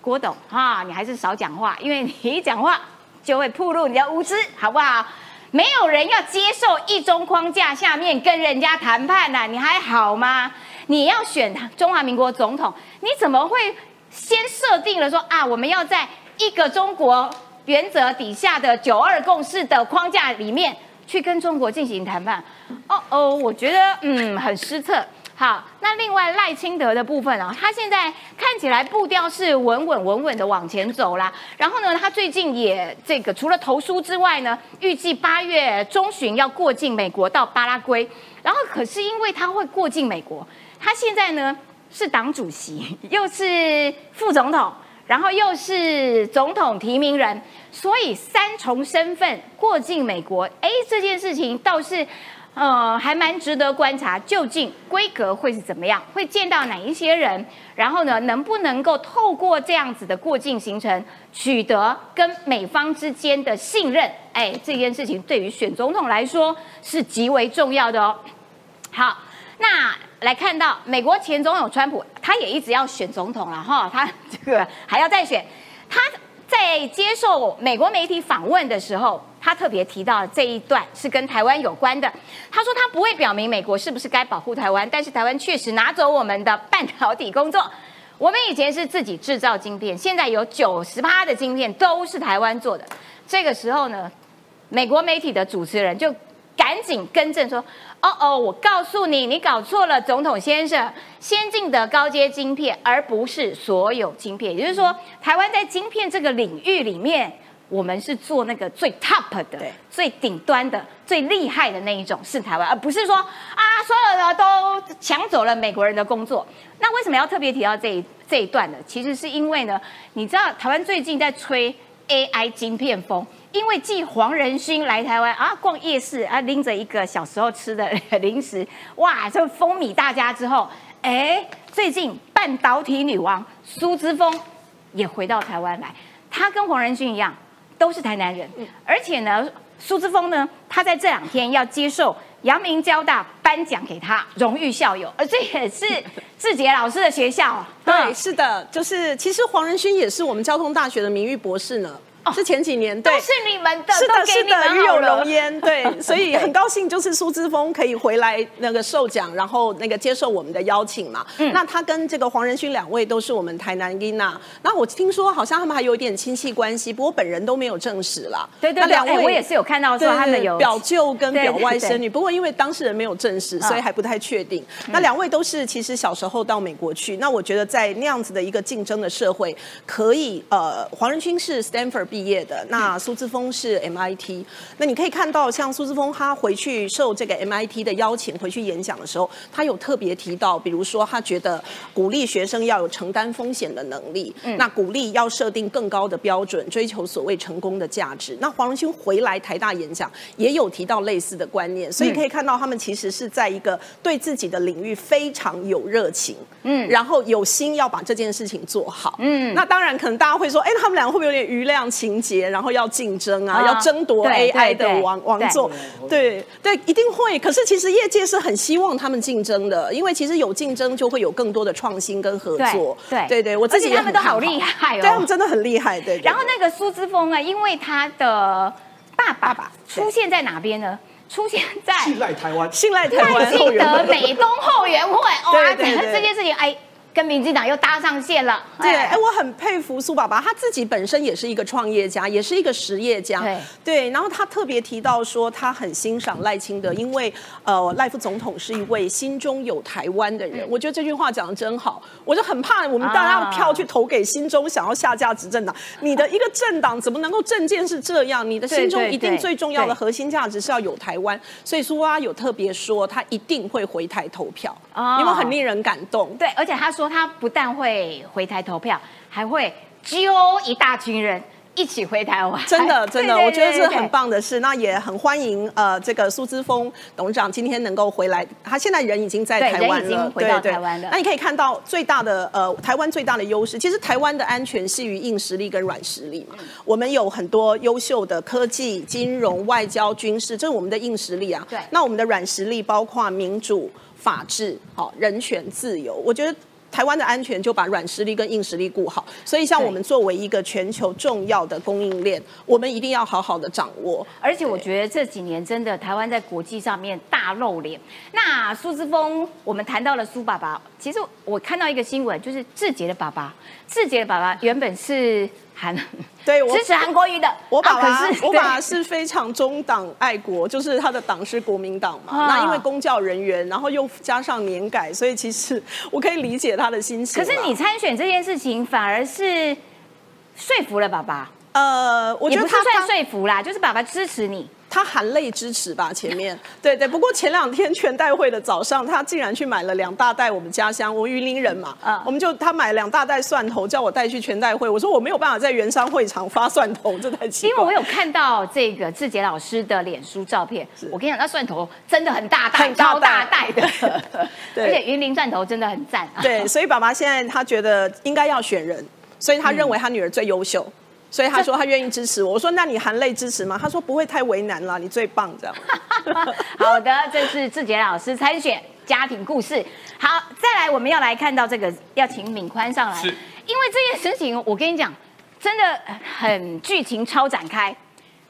[0.01, 2.81] 郭董哈，你还是少讲话，因为你一讲话
[3.23, 5.05] 就会暴露你的无知，好不好？
[5.51, 10.53] 没有人要接受一中框架下面跟人家谈判呐、你还好吗？
[10.87, 13.75] 你要选中华民国总统，你怎么会
[14.09, 16.09] 先设定了说啊，我们要在
[16.39, 17.29] 一个中国
[17.67, 22.43] 原则底下的九二共识的框架里面去跟中国进行谈判？
[22.89, 25.05] 哦哦，我觉得嗯很失策。
[25.35, 31.33] 好，那另外赖清德的部分啊，他现在看起来步调是稳稳稳稳的往前走啦。
[31.57, 38.07] 然后呢，他最近也这个除了投书之外呢，预计八月中旬要过境美国到巴拉圭。
[38.43, 40.47] 然后可是因为他会过境美国，
[40.79, 41.57] 他现在呢
[41.91, 44.71] 是党主席，又是副总统，
[45.11, 47.43] 然后又是总统提名人，
[47.73, 52.07] 所以三重身份过境美国，哎，这件事情倒是。
[52.53, 57.47] 呃，还蛮值得观察，究竟规格会是怎么样，会见到哪一些人，
[57.77, 64.11] 然后呢，能不能够透过这样子的过境行程，取得跟美方之间的信任？
[64.33, 68.17] 哎，这件事情对于选总统来说是极为重要的哦。
[68.91, 69.17] 好，
[69.61, 75.45] 那来看到美国前总统川普，他也一直要选总统了哈， 他这个还要再选。
[75.89, 76.01] 他
[76.49, 82.11] 在接受美国媒体访问的时候，他特别提到这一段是跟台湾有关的。
[82.51, 87.71] 他说他不会表明美国是不是该保护台湾，但是台湾确实拿走我们的半导体工作。
[88.17, 92.85] 我们以前是自己制造晶片，现在有九十八的晶片都是台湾做的。
[93.27, 94.11] 这个时候呢，
[94.71, 96.15] 美国媒体的主持人就
[96.57, 97.65] 赶紧更正说
[98.03, 104.57] ：“哦哦，我告诉你，你搞错了，总统先生，先进的高阶晶片，而不是所有晶片。
[104.57, 107.31] 也就是说，台湾在晶片这个领域里面，
[107.69, 109.59] 我们是做那个最 top 的、
[109.91, 116.47] 最顶端的、最厉害的那一种，是台湾，而不是说啊，所有的都抢走了美国人的工作。
[116.79, 118.79] 那为什么要特别提到这一这一段呢？
[118.87, 119.79] 其实是因为呢，
[120.15, 121.75] 你知道台湾最近在吹
[122.11, 127.91] AI 晶片风。”因为继黄仁勋来台湾啊，逛夜市啊，拎着一个小时候吃的
[128.21, 130.69] 零食，哇，就风靡大家之后，
[131.03, 134.33] 哎，最近半导体女王苏之峰
[134.93, 135.93] 也回到台湾来，
[136.31, 137.35] 她跟黄仁勋一样，
[137.77, 138.49] 都是台南人，
[138.85, 139.49] 而且呢，
[139.81, 145.87] 苏之峰呢，他在这两天要接受阳明交大颁奖给他荣誉校友，而这也是
[146.39, 147.65] 志杰老师的学校。
[147.85, 151.99] 对，是的，就是其实黄仁勋也是我们交通大学的名誉博士呢。
[152.33, 161.27] 是前几年，都是你们的，是的，是的，与有荣焉，对， 所以很高兴，就是苏之峰可以回来那个授奖，然后那个接受我们的邀请嘛。
[161.39, 168.49] 嗯，那他跟这个黄仁勋两位都是我们台南英娜，那我听说好像他们还有一点亲戚关系，不过本人都没有证实啦。
[168.61, 174.65] 对对，那两位我也是有看到说他们有表舅跟表外甥女，不过因为当事人没有证实，所以还不太确定。
[174.89, 179.57] 那两位都是其实小时候到美国去，那我觉得在那样子的一个竞争的社会，
[179.87, 182.91] 可以呃，黄仁勋是 Stanford 毕业的，那。
[182.99, 184.45] 苏之峰是 MIT，
[184.77, 191.63] 那你可以看到，像苏之峰他回去受这个 MIT 的邀请回去演讲的时候，他有特别提到，比如说他觉得
[191.95, 198.37] 鼓励学生要有承担风险的能力，那鼓励要设定更高的标准，追求所谓成功的价值。
[198.41, 212.87] 那黄荣勋回来台大演讲也有提到类似的观念，所以可以看到他们其实是在一个对自己的领域非常有热情，嗯，然后有心要把这件事情做好，嗯，那当然可能大家会说，哎，他们两个会不会有点余量情节，然后要。
[212.91, 215.71] 竞争啊，要争夺 AI 的王王座，
[216.09, 217.39] 对对，一定会。
[217.39, 222.99] 可是其实业界是很希望他们竞争的，因为其实有竞争就会有更多的创新跟合作。
[223.09, 226.01] 对对对，我自己他们都好厉害哦，对他们真的很厉害。
[226.01, 226.21] 对。
[226.25, 228.71] 然后那个苏之峰啊，因为他的
[229.17, 230.99] 爸爸出现在哪边呢？
[231.29, 235.15] 出现在信赖台湾，信赖台湾，记得美东后援会。
[235.15, 236.77] 哇，整个这件事情哎。
[237.13, 244.11] 跟民进党又搭上线了，对，哎，我很佩服苏爸爸，他自己本身也是一个创业家，也是一个实业家，对，对。
[244.11, 247.33] 然后他特别提到说，他很欣赏赖清德，因为
[247.65, 250.65] 呃，赖副总统是一位心中有台湾的人。
[250.71, 258.49] 我觉得这句话讲的真好，我就很怕我们大家的票去投给心中想要下架执政党，你的一个政党怎么能够政见是这样？
[258.49, 261.39] 你的心中一定最重要的核心价值是要有台湾。
[261.65, 264.73] 所以苏阿有特别说，他一定会回台投票，
[265.19, 266.37] 因为很令人感动。
[266.39, 267.00] 对，而且他说。
[267.01, 269.73] 说他不但会回台投票，还会
[270.03, 270.21] 揪
[270.67, 271.43] 一大群人
[271.75, 272.63] 一起回台湾。
[272.67, 274.61] 真的， 真的，我觉得是很棒的事。
[274.61, 278.47] 那也很欢迎呃，这个苏之峰董事长今天能够回来。
[278.63, 280.73] 他现在人已经在台湾了，对对。
[281.11, 286.57] 那你可以看到最大的呃，台湾最大的优势，其实台湾的安全系于硬实力跟软实力嘛。
[286.85, 291.67] 我们有很多优秀的科技、金融、外交、军事，这是我们的硬实力啊。
[291.71, 291.79] 对。
[291.89, 296.55] 那我们的软实力包括民主、法治、好人权、自由，我觉得。
[296.91, 304.27] 台湾的安全就把软实力跟硬实力顾好，所以像我们作为一个全球重要的供应链，我们一定要好好的掌握。
[304.41, 308.01] 而且我觉得这几年真的台湾在国际上面大露脸。
[308.33, 313.55] 那苏之峰，我们谈到了苏爸爸，其实我看到一个新闻，就是志杰的爸爸，
[313.89, 315.49] 志杰的爸爸原本是。
[315.81, 315.97] 韩
[316.45, 322.47] 对我支持韩国瑜的，我爸爸我爸爸是非常中党爱国，就是他的党是国民党嘛。
[322.47, 327.43] 那因为公教人员，然后又加上年改，所以其实我可以理解他的心情。
[327.43, 329.75] 可是你参选这件事情，反而是
[330.55, 331.51] 说服了爸爸。
[331.73, 334.69] 呃，我觉得他算说服啦，就是爸爸支持你。
[334.91, 337.07] 他含泪支持吧，前面 对对。
[337.07, 344.89] 不过前两天全代会的早上，他竟然去买了两大袋我们家乡，我云林人嘛，啊，我们就他买两大袋蒜头，叫我带去全代会。
[344.89, 347.71] 我说我没有办法在圆山会场发蒜头，这太奇怪。
[347.71, 353.89] 因为我有看到这个志杰老师的脸书照片，我跟你讲，那蒜头真的很大袋，超大袋的，
[354.75, 356.29] 对，而且云林蒜头真的很赞。
[356.43, 359.07] 对，所以爸爸现在他觉得应该要选人，
[359.39, 360.85] 所以他认为他女儿最优秀。
[361.31, 362.55] 所以他说他愿意支持我。
[362.55, 363.79] 我说那你含泪支持吗？
[363.81, 365.75] 他说不会太为难了，你最棒这样。
[366.79, 369.85] 好的，这是志杰老师参选家庭故事。
[370.19, 375.13] 好，再来我们要来看到这个，要请敏宽上来，因为这件事情，我跟你讲，
[375.59, 376.01] 真的
[376.39, 377.95] 很剧情超展开，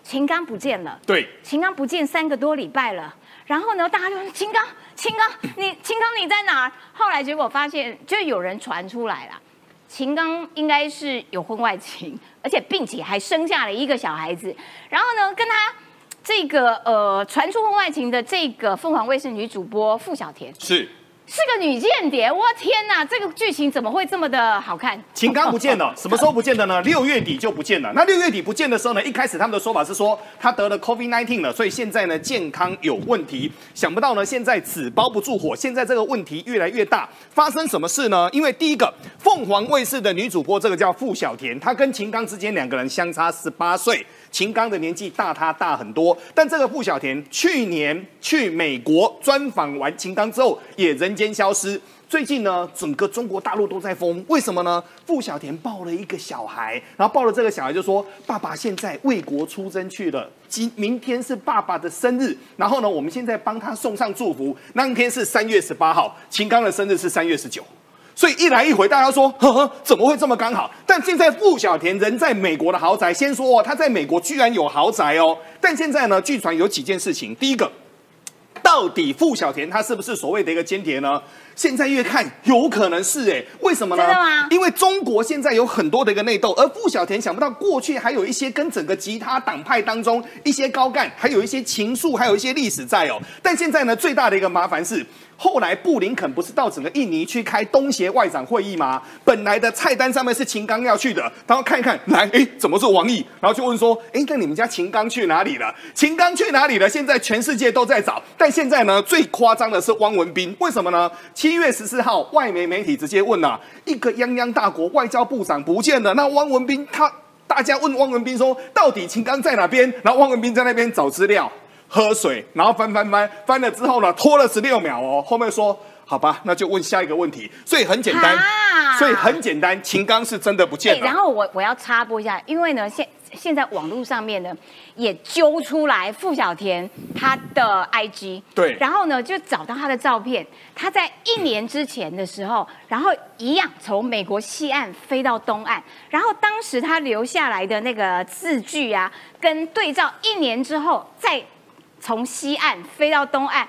[0.03, 0.99] 秦刚不见了。
[1.07, 3.14] 对，秦刚不见三个多礼拜了，
[3.47, 4.64] 然后呢，大家就说秦刚，
[4.97, 6.72] 秦刚，你秦刚你在哪儿？
[6.93, 9.41] 后来结果发现，就有人传出来了，
[9.91, 14.55] 秦刚应该是有婚外情，而且并且还生下了一个小孩子，
[14.88, 15.74] 然后呢，跟他
[16.22, 20.55] 这个呃传出婚外情的这个凤凰卫视女主播付小田。
[20.61, 20.88] 是。
[21.31, 25.01] 是个女间谍，我天哪，这个剧情怎么会这么的好看？
[25.14, 26.83] 秦刚不见了， 什么时候不见的呢？
[26.83, 27.93] 六月底就不见了。
[27.95, 33.49] 那六月底不见的时候呢，一开始他们的说法是说他得了 COVID-19 了，所以现在呢健康有问题。
[33.76, 37.09] 想不到呢，现在纸包不住火，现在这个问题越来越大。
[37.31, 38.28] 发生什么事呢？
[38.33, 44.05] 因为第一个，凤凰卫视的女主播这个叫傅小田，她跟秦刚之间两个人相差十八岁。
[44.31, 51.81] 秦刚的年纪大他大很多，但这个傅小田去年去美国专访完秦刚之后，也人间消失。
[52.09, 54.83] 最近呢，整个中国大陆都在疯，为什么呢？
[55.07, 64.57] 傅小田抱了一个小孩，然后抱了这个小孩就说：“爸爸现在为国出征去了，今明天是爸爸的生日，然后呢，我们现在帮他送上祝福。
[64.72, 67.62] 那天是三月十八号，秦刚的生日是三月十九。”
[68.21, 70.71] 所以一来一回，大家说， 呵呵，怎么会这么刚好？
[70.85, 75.35] 但现在傅小田人在美国的豪宅，先说哦，他在美国居然有豪宅哦。
[75.59, 77.73] 但现在呢，据传有几件事情，第一个，
[78.62, 81.18] 到底傅小田他是不是所谓的一个间谍呢？
[81.57, 84.03] 现在越看有可能是哎，为什么呢？
[84.05, 93.18] 真的吗因为中国现在有很多的一个内斗，而傅小田想不到过去还有一些跟整个吉他党派当中一些高干，还有一些情愫，还有一些历史在哦。
[93.43, 95.07] 但现在呢，最大的一个麻烦是。
[95.43, 99.01] 后来布林肯不是到整个印尼去开东协外长会议吗？
[99.24, 103.24] 本来的菜单上面是秦刚要去的，然后看一看，来，哎，怎么是王毅？
[103.41, 105.74] 然后就问说，哎，那你们家秦刚去哪里了？
[105.95, 106.86] 秦刚去哪里了？
[106.86, 111.11] 现在全世界都在找，但现在呢，最夸张的是汪文斌，为什么呢？
[111.32, 117.11] 七月十四号，外媒媒体直接问呐、一个泱泱大国外交部长不见了，那汪文斌他
[117.47, 119.91] 大家问汪文斌说，到底秦刚在哪边？
[120.03, 121.51] 然后汪文斌在那边找资料。
[121.93, 125.20] 喝水，然后翻翻翻，翻了之后呢，拖了十六秒哦。
[125.26, 125.76] 后面说
[126.07, 127.51] 好吧，那就问下一个问题。
[127.66, 131.05] 所以很简单，啊所以很简单，秦刚是真的不哎见了。
[131.05, 134.53] 然后我我要插播一下，因为呢，现现在网络上面呢
[134.95, 149.11] 也揪出来傅小田他的 IG，对然后呢就找到他的照片，他在一年之前的时候，然后一样从美国西岸飞到东岸，然后当时他留下来的那个字句啊，
[149.41, 151.41] 跟对照一年之后再
[152.01, 153.66] 从西岸飞到东岸，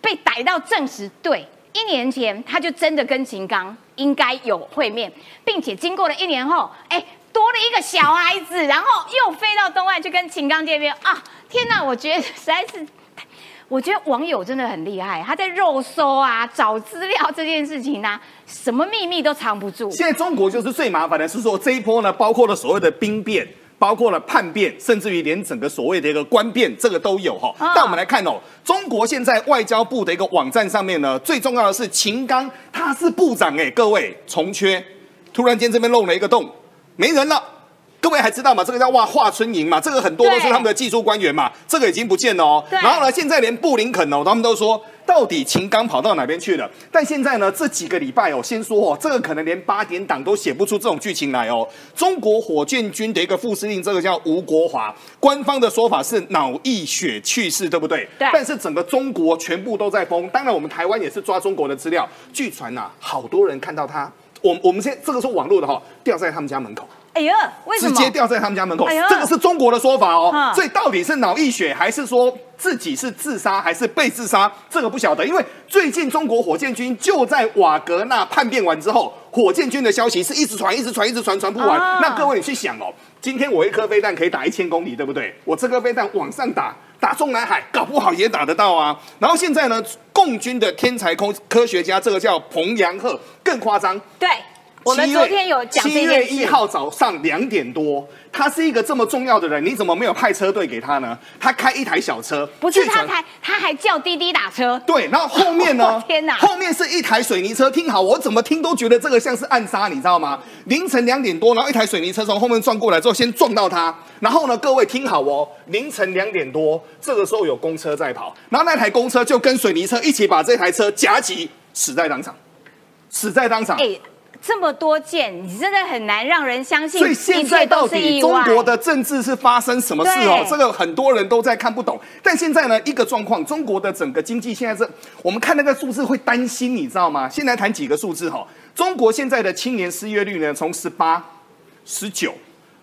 [0.00, 5.12] 被逮到证实对，一年前他就真的跟秦刚应该有会面，
[5.44, 8.86] 并且经过了一年后，哎，多了一个小孩子，然后
[9.16, 11.22] 又飞到东岸去跟秦刚见面啊！
[11.48, 12.86] 天哪，我觉得实在是。
[13.68, 19.90] 我觉得网友真的很厉害，他在肉搜啊、找资料这件事情呢、 什么秘密都藏不住。
[19.90, 23.46] 现在中国就是最麻烦的是说这一波呢，包括了所谓的兵变。
[23.78, 27.54] 包括了叛变，甚至于连整个所谓的一个官变，这个都有哈。
[27.58, 34.84] 啊但我们来看哦，中国现在外交部的一个网站上面呢，最重要的是秦刚他是部长哎，各位重缺，
[35.32, 36.50] 突然间这边漏了一个洞，
[36.96, 37.42] 没人了。
[38.08, 38.64] 各位还知道吗？
[38.64, 42.64] 这个叫哇华春莹嘛，这个很多都是他们的技术官员嘛，这个已经不见了哦。
[42.70, 46.66] 然后呢，现在连布林肯哦，他们都说到底秦刚跑到哪边去了？
[46.90, 51.68] 但现在呢，这几个礼拜哦，先说哦，这个可能连八点档都写不出这种剧情来哦。
[51.94, 58.08] 中国火箭军的一个副司令，这个叫吴国华，官方的说法是脑溢血去世，对不对？
[58.18, 62.08] 对但是整个中国全部都在封，当然我们台湾也是抓中国的资料。
[62.32, 66.88] 据传呐、好多人看到他，我我们现在这个是网络的哈、掉在他们家门口。
[67.18, 67.96] 哎呀，为什么？
[67.96, 70.30] 直接掉在他们家门口，哎这个是中国的说法哦。
[70.32, 74.50] 嗯所以到底是脑溢血，还是说自己是自杀，还是被自杀？
[74.70, 81.78] 这个不晓得，因为最近中国火箭军就在瓦格纳叛变完之后，火箭军的消息是一直传，一直传，一直传，传不完。
[81.78, 85.34] 啊那各位你去想哦，今天我一颗飞弹可以打一千公里，对不对？
[85.44, 86.74] 我这颗飞弹往上打。
[87.00, 88.98] 打中南海，搞不好也打得到啊。
[89.20, 89.80] 然后现在呢，
[90.12, 94.28] 共军的天才空科学家，这个叫彭阳鹤，更夸张，对，
[94.88, 96.24] 我们昨天有讲七月。
[96.28, 101.18] 一号早上两点多，他是一个这么重要的人，你怎么没有派车队给他呢？
[101.38, 106.02] 他开一台小车，不是他开他还叫滴滴打车，对，然后后面呢？
[106.08, 107.70] 天哪后面是一台水泥车。
[107.70, 110.38] 听好，我怎么听都觉得这个像是暗杀，你知道吗？
[110.64, 113.94] 凌晨两点多，然后一台水泥车从后面撞过来之后，先撞到他。
[114.20, 122.34] 然后呢，各位听好哦，凌晨两点多，这个时候有公车在跑，然后那台公车就跟水泥车一起把这台车夹击，死在当场，
[123.10, 123.76] 死在当场。
[123.76, 123.98] 哎，
[124.40, 130.46] 这么多件，你真的很难让人相信，所以现在到底中国的政治是发生什么事哦？
[130.48, 132.00] 这个很多人都在看不懂。
[132.22, 134.90] 但现在呢，一个状况，中国的整个经济现在是，
[135.22, 137.28] 我们看那个数字会担心，你知道吗？
[137.28, 141.24] 先来谈几个数字哈，中国现在的青年失业率呢，从十八、
[141.84, 142.32] 十九。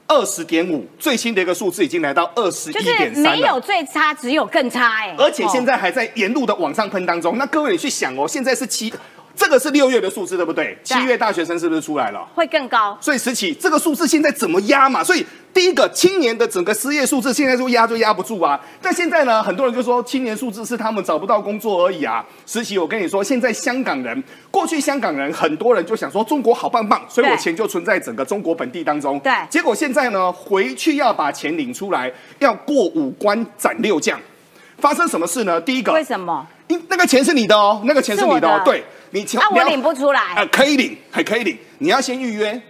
[0.07, 5.15] 二十点五，最新的一个数字已经来到二十一点三没有最差，只有更差哎。
[5.17, 7.39] 而且现在还在沿路的往上喷当中。
[7.39, 8.93] 那各位你去想哦，现在是七。
[9.35, 10.77] 这个是六月的数字，对不对？
[10.83, 12.25] 七月大学生是不是出来了？
[12.33, 12.97] 会更高。
[13.01, 15.03] 所以十起这个数字现在怎么压嘛？
[15.03, 18.59] 所以第一个青年的整个失业数字现在说压就压不住啊。
[18.81, 22.25] 但现在呢，很多人就说青年数字是他们找不到工作而已啊。
[22.45, 29.19] 实习，我跟你说，现在香港人过去香港人很多人就想说中国好棒棒，所以我钱就存在整个中国本地当中。
[29.19, 29.33] 对。
[29.49, 34.19] 结果现在呢，回去要把钱领出来，要过五关斩六将，
[34.77, 35.59] 发生什么事呢？
[35.59, 36.47] 第一个，为什么？
[36.67, 38.83] 因那个钱是你的哦，那个钱是你的哦，对。
[39.11, 40.45] 你那我领不出来啊？
[40.51, 41.57] 可以领，还可以领。
[41.77, 42.61] 你要先预约，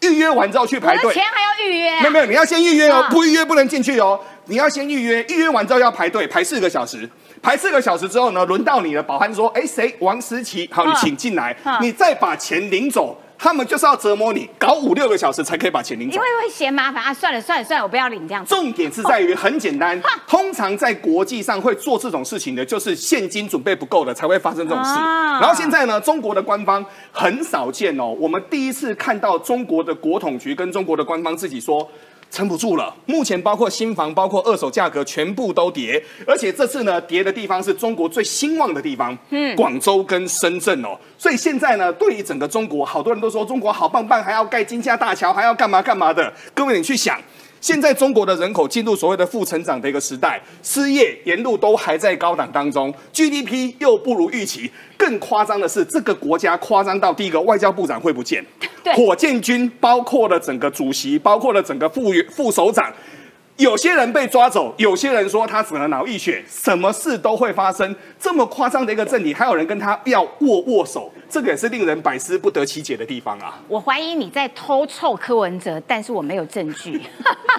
[0.00, 1.12] 预约完之后去排队。
[1.12, 2.00] 钱还要预约？
[2.00, 4.18] 没有没有，你要先预约哦，不预约不能进去哦。
[4.46, 7.08] 你要先预约，预约完之后要排队，排四个小时。
[7.42, 9.02] 排四个小时之后呢，轮到你了。
[9.02, 9.94] 保安说：“哎，谁？
[9.98, 11.54] 王思琪，好，你请进来。
[11.82, 17.12] 你再把钱领走。”他们就是要折磨你，搞五六个小时才可以把钱领走，因为会嫌麻烦啊！
[17.12, 18.42] 算了算了算了，我不要领这样。
[18.46, 24.94] 重点是在于很简单，通常在国际上会做这种事情的，就是现金准备不够的才会发生这种事。
[24.94, 26.82] 然后现在呢，中国的官方
[27.12, 31.86] 很少见哦，我们第一次看到中国的国统局跟中国的官方自己说。
[32.34, 47.20] 撑不住了，目前包括新房、包括二手价格全部都跌，而且这次呢，跌的地方是中国最兴旺的地方，嗯，广州跟深圳哦，所以现在呢，对于整个中国，好多人都说中国好棒棒，还要盖金厦大桥，还要干嘛干嘛的，各位你去想。
[47.64, 54.70] 现在中国的人口进入所谓的负成长的一个时代，失业沿路都还在高档当中，GDP 又不如预期。
[54.98, 58.44] 更夸张的是，这个国家夸张到第一个外交部长会不见，
[58.94, 62.92] 火箭军包括了整个主席，包括了整个副副首长。
[63.56, 67.96] 有些人被抓走，有些人说他死了脑溢血，什么事都会发生。
[68.20, 73.58] 这么夸张的一个政体，还有人跟他要握握手，这个也是令人百思不得其解的地方啊！
[73.66, 77.02] 我怀疑你在偷臭柯文哲，但是我没有证据，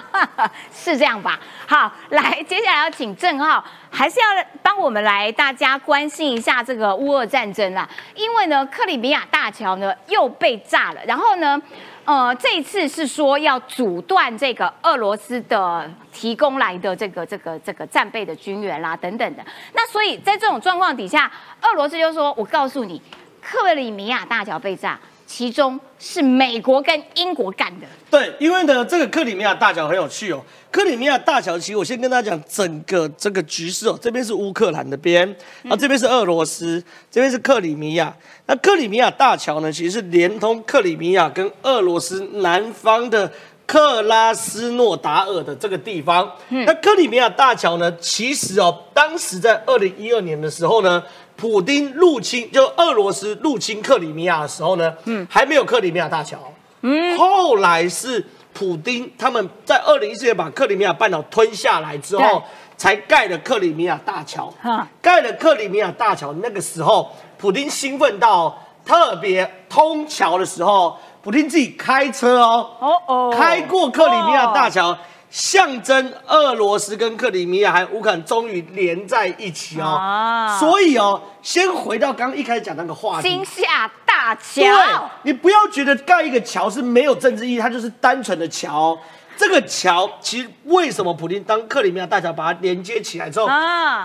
[0.72, 1.38] 是这样吧？
[1.66, 4.26] 好，来，接下来要请郑浩，还是要
[4.62, 11.60] 帮我们来大家关心一下这个乌俄战争啦，因为呢，克里米亚大桥呢又被炸了，然后呢？
[12.06, 19.44] 呃，这一次是说要阻断这个俄罗斯的提供来的这个这个这个战备的军援啦等等的。
[19.74, 21.28] 那所以在这种状况底下，
[21.62, 23.02] 俄罗斯就说：“我告诉你，
[23.46, 27.86] 克里米亚大桥被炸。”其中是美国跟英国干的。
[28.08, 30.40] 对，因为呢，这个克里米亚大桥很有趣哦。
[30.70, 33.98] 克里米亚大桥，其实我先跟大家讲整个这个局势哦。
[34.00, 35.28] 这边是乌克兰的边，
[35.68, 36.80] 啊，这边是俄罗斯，
[37.10, 38.14] 这边是克里米亚。
[38.46, 43.28] 那克里米亚大桥呢，其实是连通克里米亚跟俄罗斯南方的
[43.66, 46.30] 克拉斯诺达尔的这个地方。
[46.50, 51.02] 那克里米亚大桥呢，其实哦，当时在二零一二年的时候呢。
[51.36, 56.38] 普丁入侵，就俄罗斯入侵克里米亚的时候呢，嗯，还没有克里米亚大桥，
[56.80, 62.42] 嗯，后来是普丁他们在二零一四年把克里米亚半岛吞下来之后，
[62.78, 74.96] 才盖了克里米亚大桥，哈，盖了克里米亚大桥，那个时候普丁兴奋到特别通桥的时候，普丁自己开车哦，哦哦，开过克里米亚大桥。
[75.30, 88.96] 象征俄罗斯跟克里米亚还有乌克兰终于连在一起哦，所以哦，先回到刚刚一开始讲那个话题，金厦大桥，你不要觉得盖一个桥是没有政治意义，它就是单纯的桥。
[89.36, 93.46] 这个桥其实为什么普京当克里米亚大桥把它连接起来之后，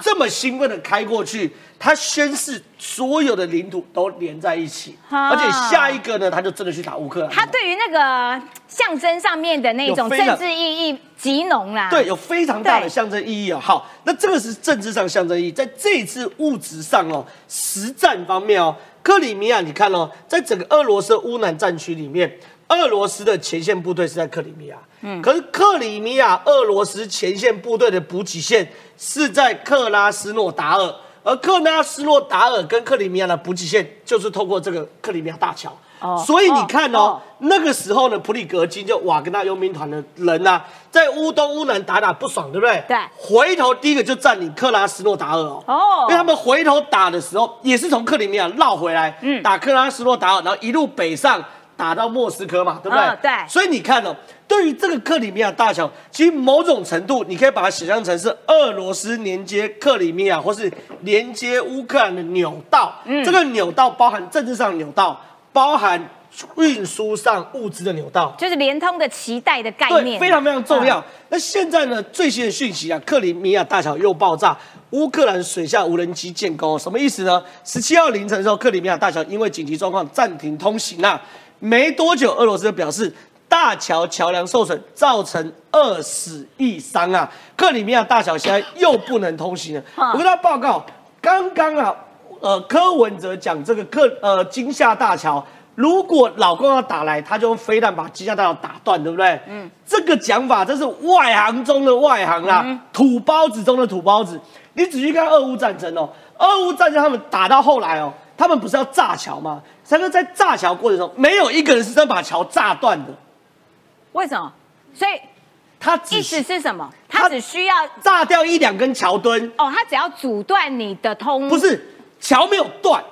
[0.01, 1.51] 这么兴奋的开过去？
[1.79, 7.29] 他宣誓所有的领土都连在一起，而且下一个呢，他就真的去打乌克兰。
[7.31, 11.89] 他对于那个象征上面的那种政治意义极浓啦。
[11.89, 13.59] 对，有非常大的象征意义哦。
[13.59, 22.31] 好，那这个是政治上象征意义，在这一次物质上哦，实战方面哦，克里米亚你看哦，在整个俄罗斯乌南战区里面。
[22.71, 42.81] 俄罗斯的前线部队是在克里米亚，嗯，可是克里米亚俄罗斯前线部队的补给线是在克拉斯诺达尔，而克拉斯诺达尔跟克里米亚的补给线就是透过这个克里米亚大桥，哦，所以你看哦，那个时候呢，普里格金就瓦格纳佣兵团的人呐，在乌东乌南打打不爽，对不对？
[42.87, 51.43] 对，回头第一个就占领克拉斯诺达尔哦，哦，因为他们回头打的时候也是从克里米亚绕回来，嗯，打克拉斯诺达尔，然后一路北上。
[51.81, 53.17] 打到莫斯科嘛，对不对？
[53.23, 53.31] 对。
[53.49, 54.15] 所以你看哦，
[54.47, 62.93] 对于这个克里米亚大桥，其实某种程度你可以把它想象成是俄罗斯连接克里米亚或是连接乌克兰的纽道。
[63.05, 63.23] 嗯。
[63.23, 65.19] 这个纽道包含政治上纽道，
[65.51, 65.99] 包含
[66.57, 68.35] 运输上物资的纽道。
[68.37, 71.03] 就是联通的脐带的概对，念，非常非常重要。
[71.29, 74.55] 那现在呢，最新的讯息啊，克里米亚大桥又爆炸，
[74.91, 77.43] 乌克兰水下无人机建功，什么意思呢？
[77.63, 81.19] 十七号凌晨的时候，克里米亚大桥因为紧急状况暂停通行啊，
[81.61, 83.13] 没多久，俄罗斯就表示
[83.47, 89.83] 大桥桥梁受损，造成二死一伤啊，克里米亚大桥现在又不能通行了。
[89.95, 90.83] 我跟大家报告，
[91.21, 91.95] 刚刚啊，
[92.39, 95.45] 呃，柯文哲讲这个克呃金厦大桥。
[95.75, 99.39] 如果老公要打来，他就用飞弹把金厦大桥打断，对不对？
[99.47, 104.39] 嗯，这个讲法真是外行中的外行啦，土包子中的土包子。
[104.73, 109.61] 你仔细看俄乌战争哦，俄乌战争他们打到后来哦，他们不是要炸桥吗？
[109.83, 113.13] 三哥在炸桥过程中，没有一个人是真把桥炸断的，
[114.13, 114.51] 为什么？
[114.93, 115.11] 所以
[115.79, 116.89] 他只意思是什么？
[117.07, 123.03] 他他只需要炸掉一两根桥墩，哦，他只要阻断你的通，不是桥没有断，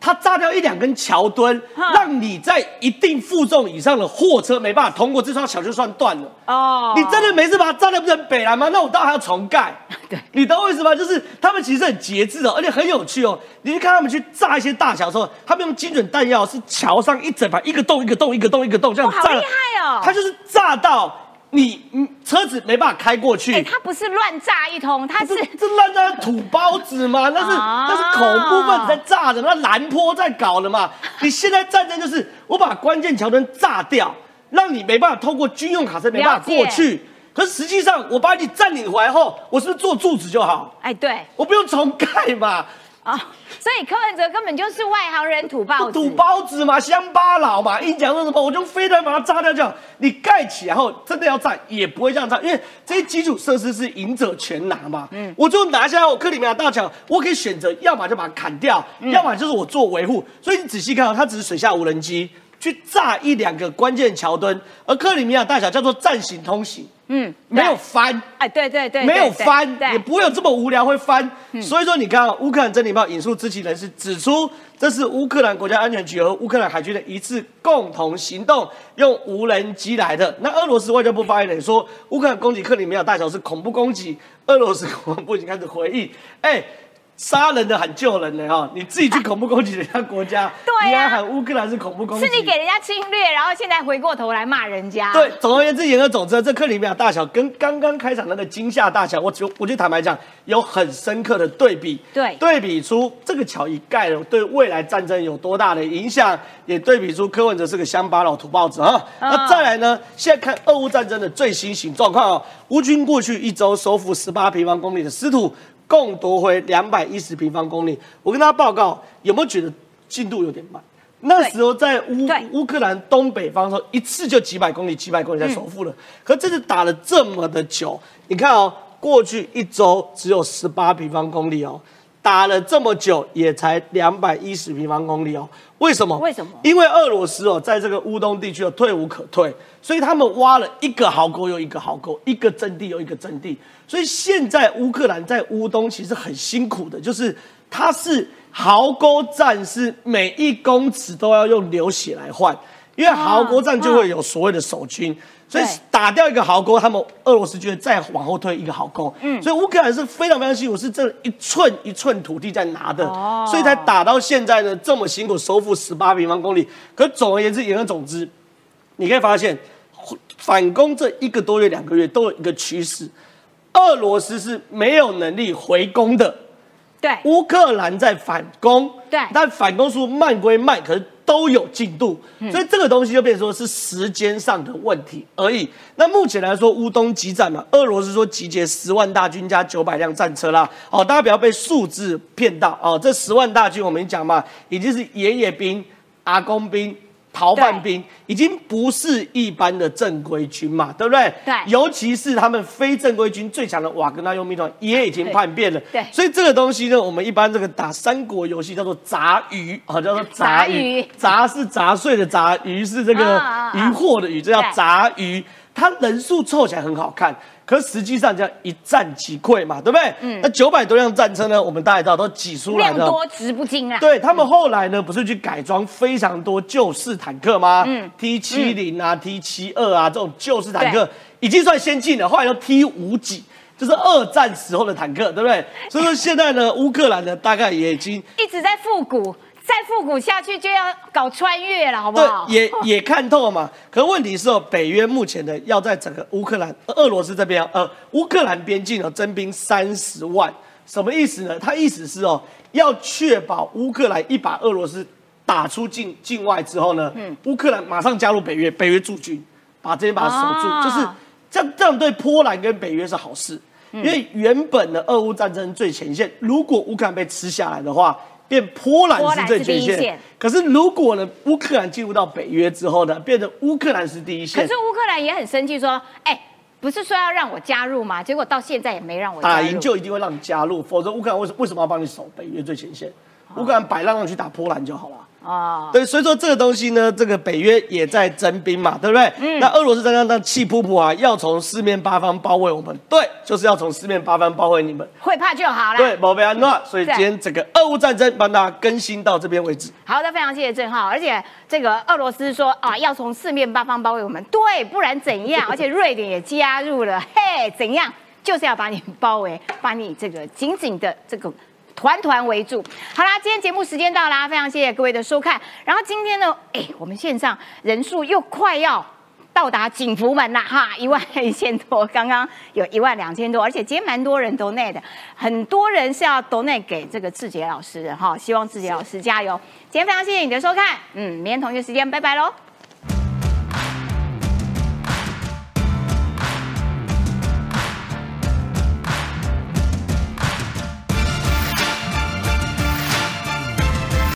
[0.00, 6.30] 他炸掉一两根桥墩，哼让你在一定负重以上的货车没办法通过这条桥，就算断了。
[6.46, 8.68] 哦，你真的没事把它炸掉不成北兰吗？
[8.72, 9.74] 那我当然还要重盖。
[10.08, 10.94] 对你懂我意思吗？
[10.94, 13.38] 就是他们其实很节制哦，而且很有趣哦。
[13.62, 21.14] 你去看他们去炸一些大桥的时候，他们用精准弹药是桥上一整排一个洞一个洞一个洞一个洞这样好厉害哦他就是炸到
[21.50, 23.54] 你嗯车子没办法开过去。
[23.54, 30.90] 哎，他不是乱炸一通，他是这这烂在土包子嘛， 那是、啊那是恐怖分子在炸的，那蓝坡在搞的嘛。
[31.22, 34.14] 你现在战争就是我把关键桥墩炸掉，
[34.50, 37.02] 让你没办法透过军用卡车没办法过去。
[37.38, 40.74] 可是实际上我把你占领回来后，我是不是做柱子就好？
[40.82, 42.66] 哎对我不用重盖嘛，
[43.04, 43.16] 啊，
[43.60, 49.72] 所以柯文哲根本就是外行人土包子，土包子嘛，乡巴佬嘛，一讲说什么我就非得把它炸掉这样。
[49.98, 55.08] 你盖起来后真的要炸也不会这样炸，因为这些基础设施是赢者全拿嘛。
[55.12, 60.24] 嗯，我就拿下我克里米亚大桥，我可以选择要么就把它砍掉，要么就是我做维护。
[60.42, 62.28] 所以你仔细看哦，它只是水下无人机
[62.60, 68.20] 去炸一两个关键桥墩，而克里米亚大桥叫做暂行通行，嗯，没有翻。
[68.38, 71.30] 哎，对对对，没有翻，对，也不会有这么无聊会翻。
[71.62, 80.36] 所以说，你看啊，乌克兰真理报引述知情人士指出，这是乌克兰国家安全局和乌克兰海军的一次共同行动，用无人机来的。
[80.40, 86.64] 那俄罗斯外交部发言人说，乌克兰攻击克里米亚大桥是恐怖攻击，俄罗斯国防部已经开始回应，哎。
[87.18, 102.00] 杀人的喊救人的哈，你自己去恐怖攻击人家国家，对啊你还喊乌克兰是恐怖攻击，是你给人家侵略，然后现在回过头来骂人家，对，总而言之，言而总之，这克里米亚大桥跟刚刚开场那个惊吓大桥，我就我就坦白讲，有很深刻的对比。
[102.14, 109.04] 对对比出这个桥一盖了，对未来战争有多大的影响，也对比出柯文哲是个乡巴佬土包子啊。
[109.18, 115.52] 嗯那再来呢，现在看俄乌战争的最新型状况哦，乌军过去一周收复十八平方公里的失土，
[115.88, 117.98] 共夺回两百一十平方公里。
[118.22, 119.72] 我跟大家报告，有没有觉得
[120.08, 120.80] 进度有点慢？
[121.20, 125.92] 那时候在乌乌克兰东北方的时候，一次就几百公里，几百公里才收复了。
[126.22, 131.80] 可这次打了这么的久，你看哦，过去一周只有十八平方公里哦，
[132.28, 135.48] 打了这么久也才两百一十平方公里哦。
[135.78, 136.18] 为什么？
[136.18, 139.50] 为什么因为俄罗斯哦，在这个乌东地区哦退无可退，
[139.80, 143.56] 所以他们挖了一个壕沟又一个壕沟，一个阵地又一个阵地。
[143.86, 147.34] 所以现在乌克兰在乌东其实很辛苦的，就是
[147.70, 152.54] 它是壕沟战，是每一公尺都要用流血来换，
[152.98, 155.16] 因为壕沟战就会有所谓的守军。
[155.50, 159.10] 所以打掉一个壕沟，他们俄罗斯就会再往后退一个壕沟。
[159.22, 166.68] 嗯，所以乌克兰是非常非常辛苦，是这一寸一寸土地在拿的，哦所以才打到现在呢这么辛苦，收复十八平方公里。
[166.94, 168.28] 可总而言之，言而总之，
[168.96, 169.58] 你可以发现，
[170.36, 173.08] 反攻这一个多月、两个月都有一个趋势，
[173.72, 176.36] 俄罗斯是没有能力回攻的。
[177.00, 182.18] 对乌克兰在反攻，对但反攻速度慢归慢，可是都有进度，
[182.50, 185.68] 所以这个东西就变成说是时间上的问题而已。
[185.96, 195.84] 那目前来说，乌东激战嘛，俄罗斯说集结十万大军加九百辆战车啦，哦，大家不要被数字骗到哦，这十万大军我们讲嘛，已经是爷爷兵、
[196.24, 196.96] 阿公兵。
[197.38, 201.32] 逃犯兵已经不是一般的正规军嘛，对不对？
[201.44, 205.80] 对尤其是他们非正规军最强的瓦格纳佣兵团也已经叛变了。
[205.92, 211.06] 对所以这个东西呢，我们一般这个打三国游戏叫做杂鱼啊，叫做杂杂鱼鱼。
[211.16, 215.44] 杂是杂碎的杂，鱼是这个啊啊啊渔获的鱼，这叫对杂鱼。
[215.72, 217.32] 它人数凑起来很好看，
[217.68, 220.14] 可实际上这样一战即溃嘛，对不对？
[220.22, 220.40] 嗯。
[220.42, 222.96] 那九百多辆战车呢，我们大家也知道都挤出来的。
[222.96, 227.84] 量多值不精啊，对他们后来呢，不是去改装非常多旧式坦克吗？
[227.86, 231.06] 嗯 t 七零啊、T 七二啊这种旧式坦克
[231.40, 233.44] 已经算先进了，后来又 T 五几，
[233.76, 235.62] 就是二战时候的坦克，对不对？
[235.90, 239.36] 所以说现在呢，乌克兰呢大概也已经一直在复古。
[239.68, 243.70] 再复古下去就要搞穿越了，好不对好？，也也看透了嘛。
[243.90, 250.50] 可问题是哦，北约目前呢要在整个乌克兰、呃俄罗斯这边，呃，乌克兰边境呢征兵三十万，
[250.86, 251.58] 什么意思呢？
[251.58, 252.40] 他意思是哦，
[252.72, 255.06] 要确保乌克兰一把俄罗斯
[255.44, 259.44] 打出境境外之后呢，嗯乌克兰马上加入北约，北约驻军
[259.82, 261.06] 把这边把它守住，哦就是
[261.50, 263.60] 这样，这样对波兰跟北约是好事。
[263.92, 270.18] 嗯因为原本的俄乌战争最前线，如果乌克兰被吃下来的话，变波兰是最前线线。
[270.38, 276.40] 可是如果呢，乌克兰进入到北约之后呢，变成乌克兰是第一线可是，乌克兰也很生气，说：“哎，
[276.80, 278.22] 不是说要让我加入吗？
[278.22, 283.12] 结果到现在也没让我加入。”打赢就一定会让你加入，否则乌克兰为什为什么要帮你守北约最前线？
[283.56, 285.16] 乌克兰摆烂让你去打波兰就好了。
[285.48, 289.32] 哦，对，所以说这个东西呢，这个北约也在征兵嘛，对不对？
[289.38, 295.08] 嗯那俄罗斯刚刚那气噗噗啊，要从四面八方包围我们，对，就是要从四面八方包围你们。
[295.18, 295.96] 会怕就好了。
[295.96, 299.90] 对，宝贝安诺，所以今天整个俄乌战争帮大家更新到这边为止。
[300.04, 301.08] 好的，非常谢谢郑浩。
[301.08, 305.66] 而且这个俄罗斯说啊，要从四面八方包围我们，对，不然怎样？
[305.70, 308.12] 而且瑞典也加入了，嘿，怎样？
[308.44, 311.50] 就是要把你包围，把你这个紧紧的这个。
[311.98, 312.80] 团团围住。
[313.12, 315.60] 好啦，今天节目时间到啦，非常谢谢各位的收看。
[315.84, 319.04] 然后今天呢，哎，我们线上人数又快要
[319.52, 325.02] 到达景福门啦，哈，一万一千多，刚刚有一万两千多，而且今天蛮多人 donate 的，
[325.34, 329.60] 很多人是要 donate 给这个志杰老师的哈，希望志杰老师加油。
[329.90, 332.67] 今天非常谢谢你的收看，嗯，明天同一时间，拜拜喽。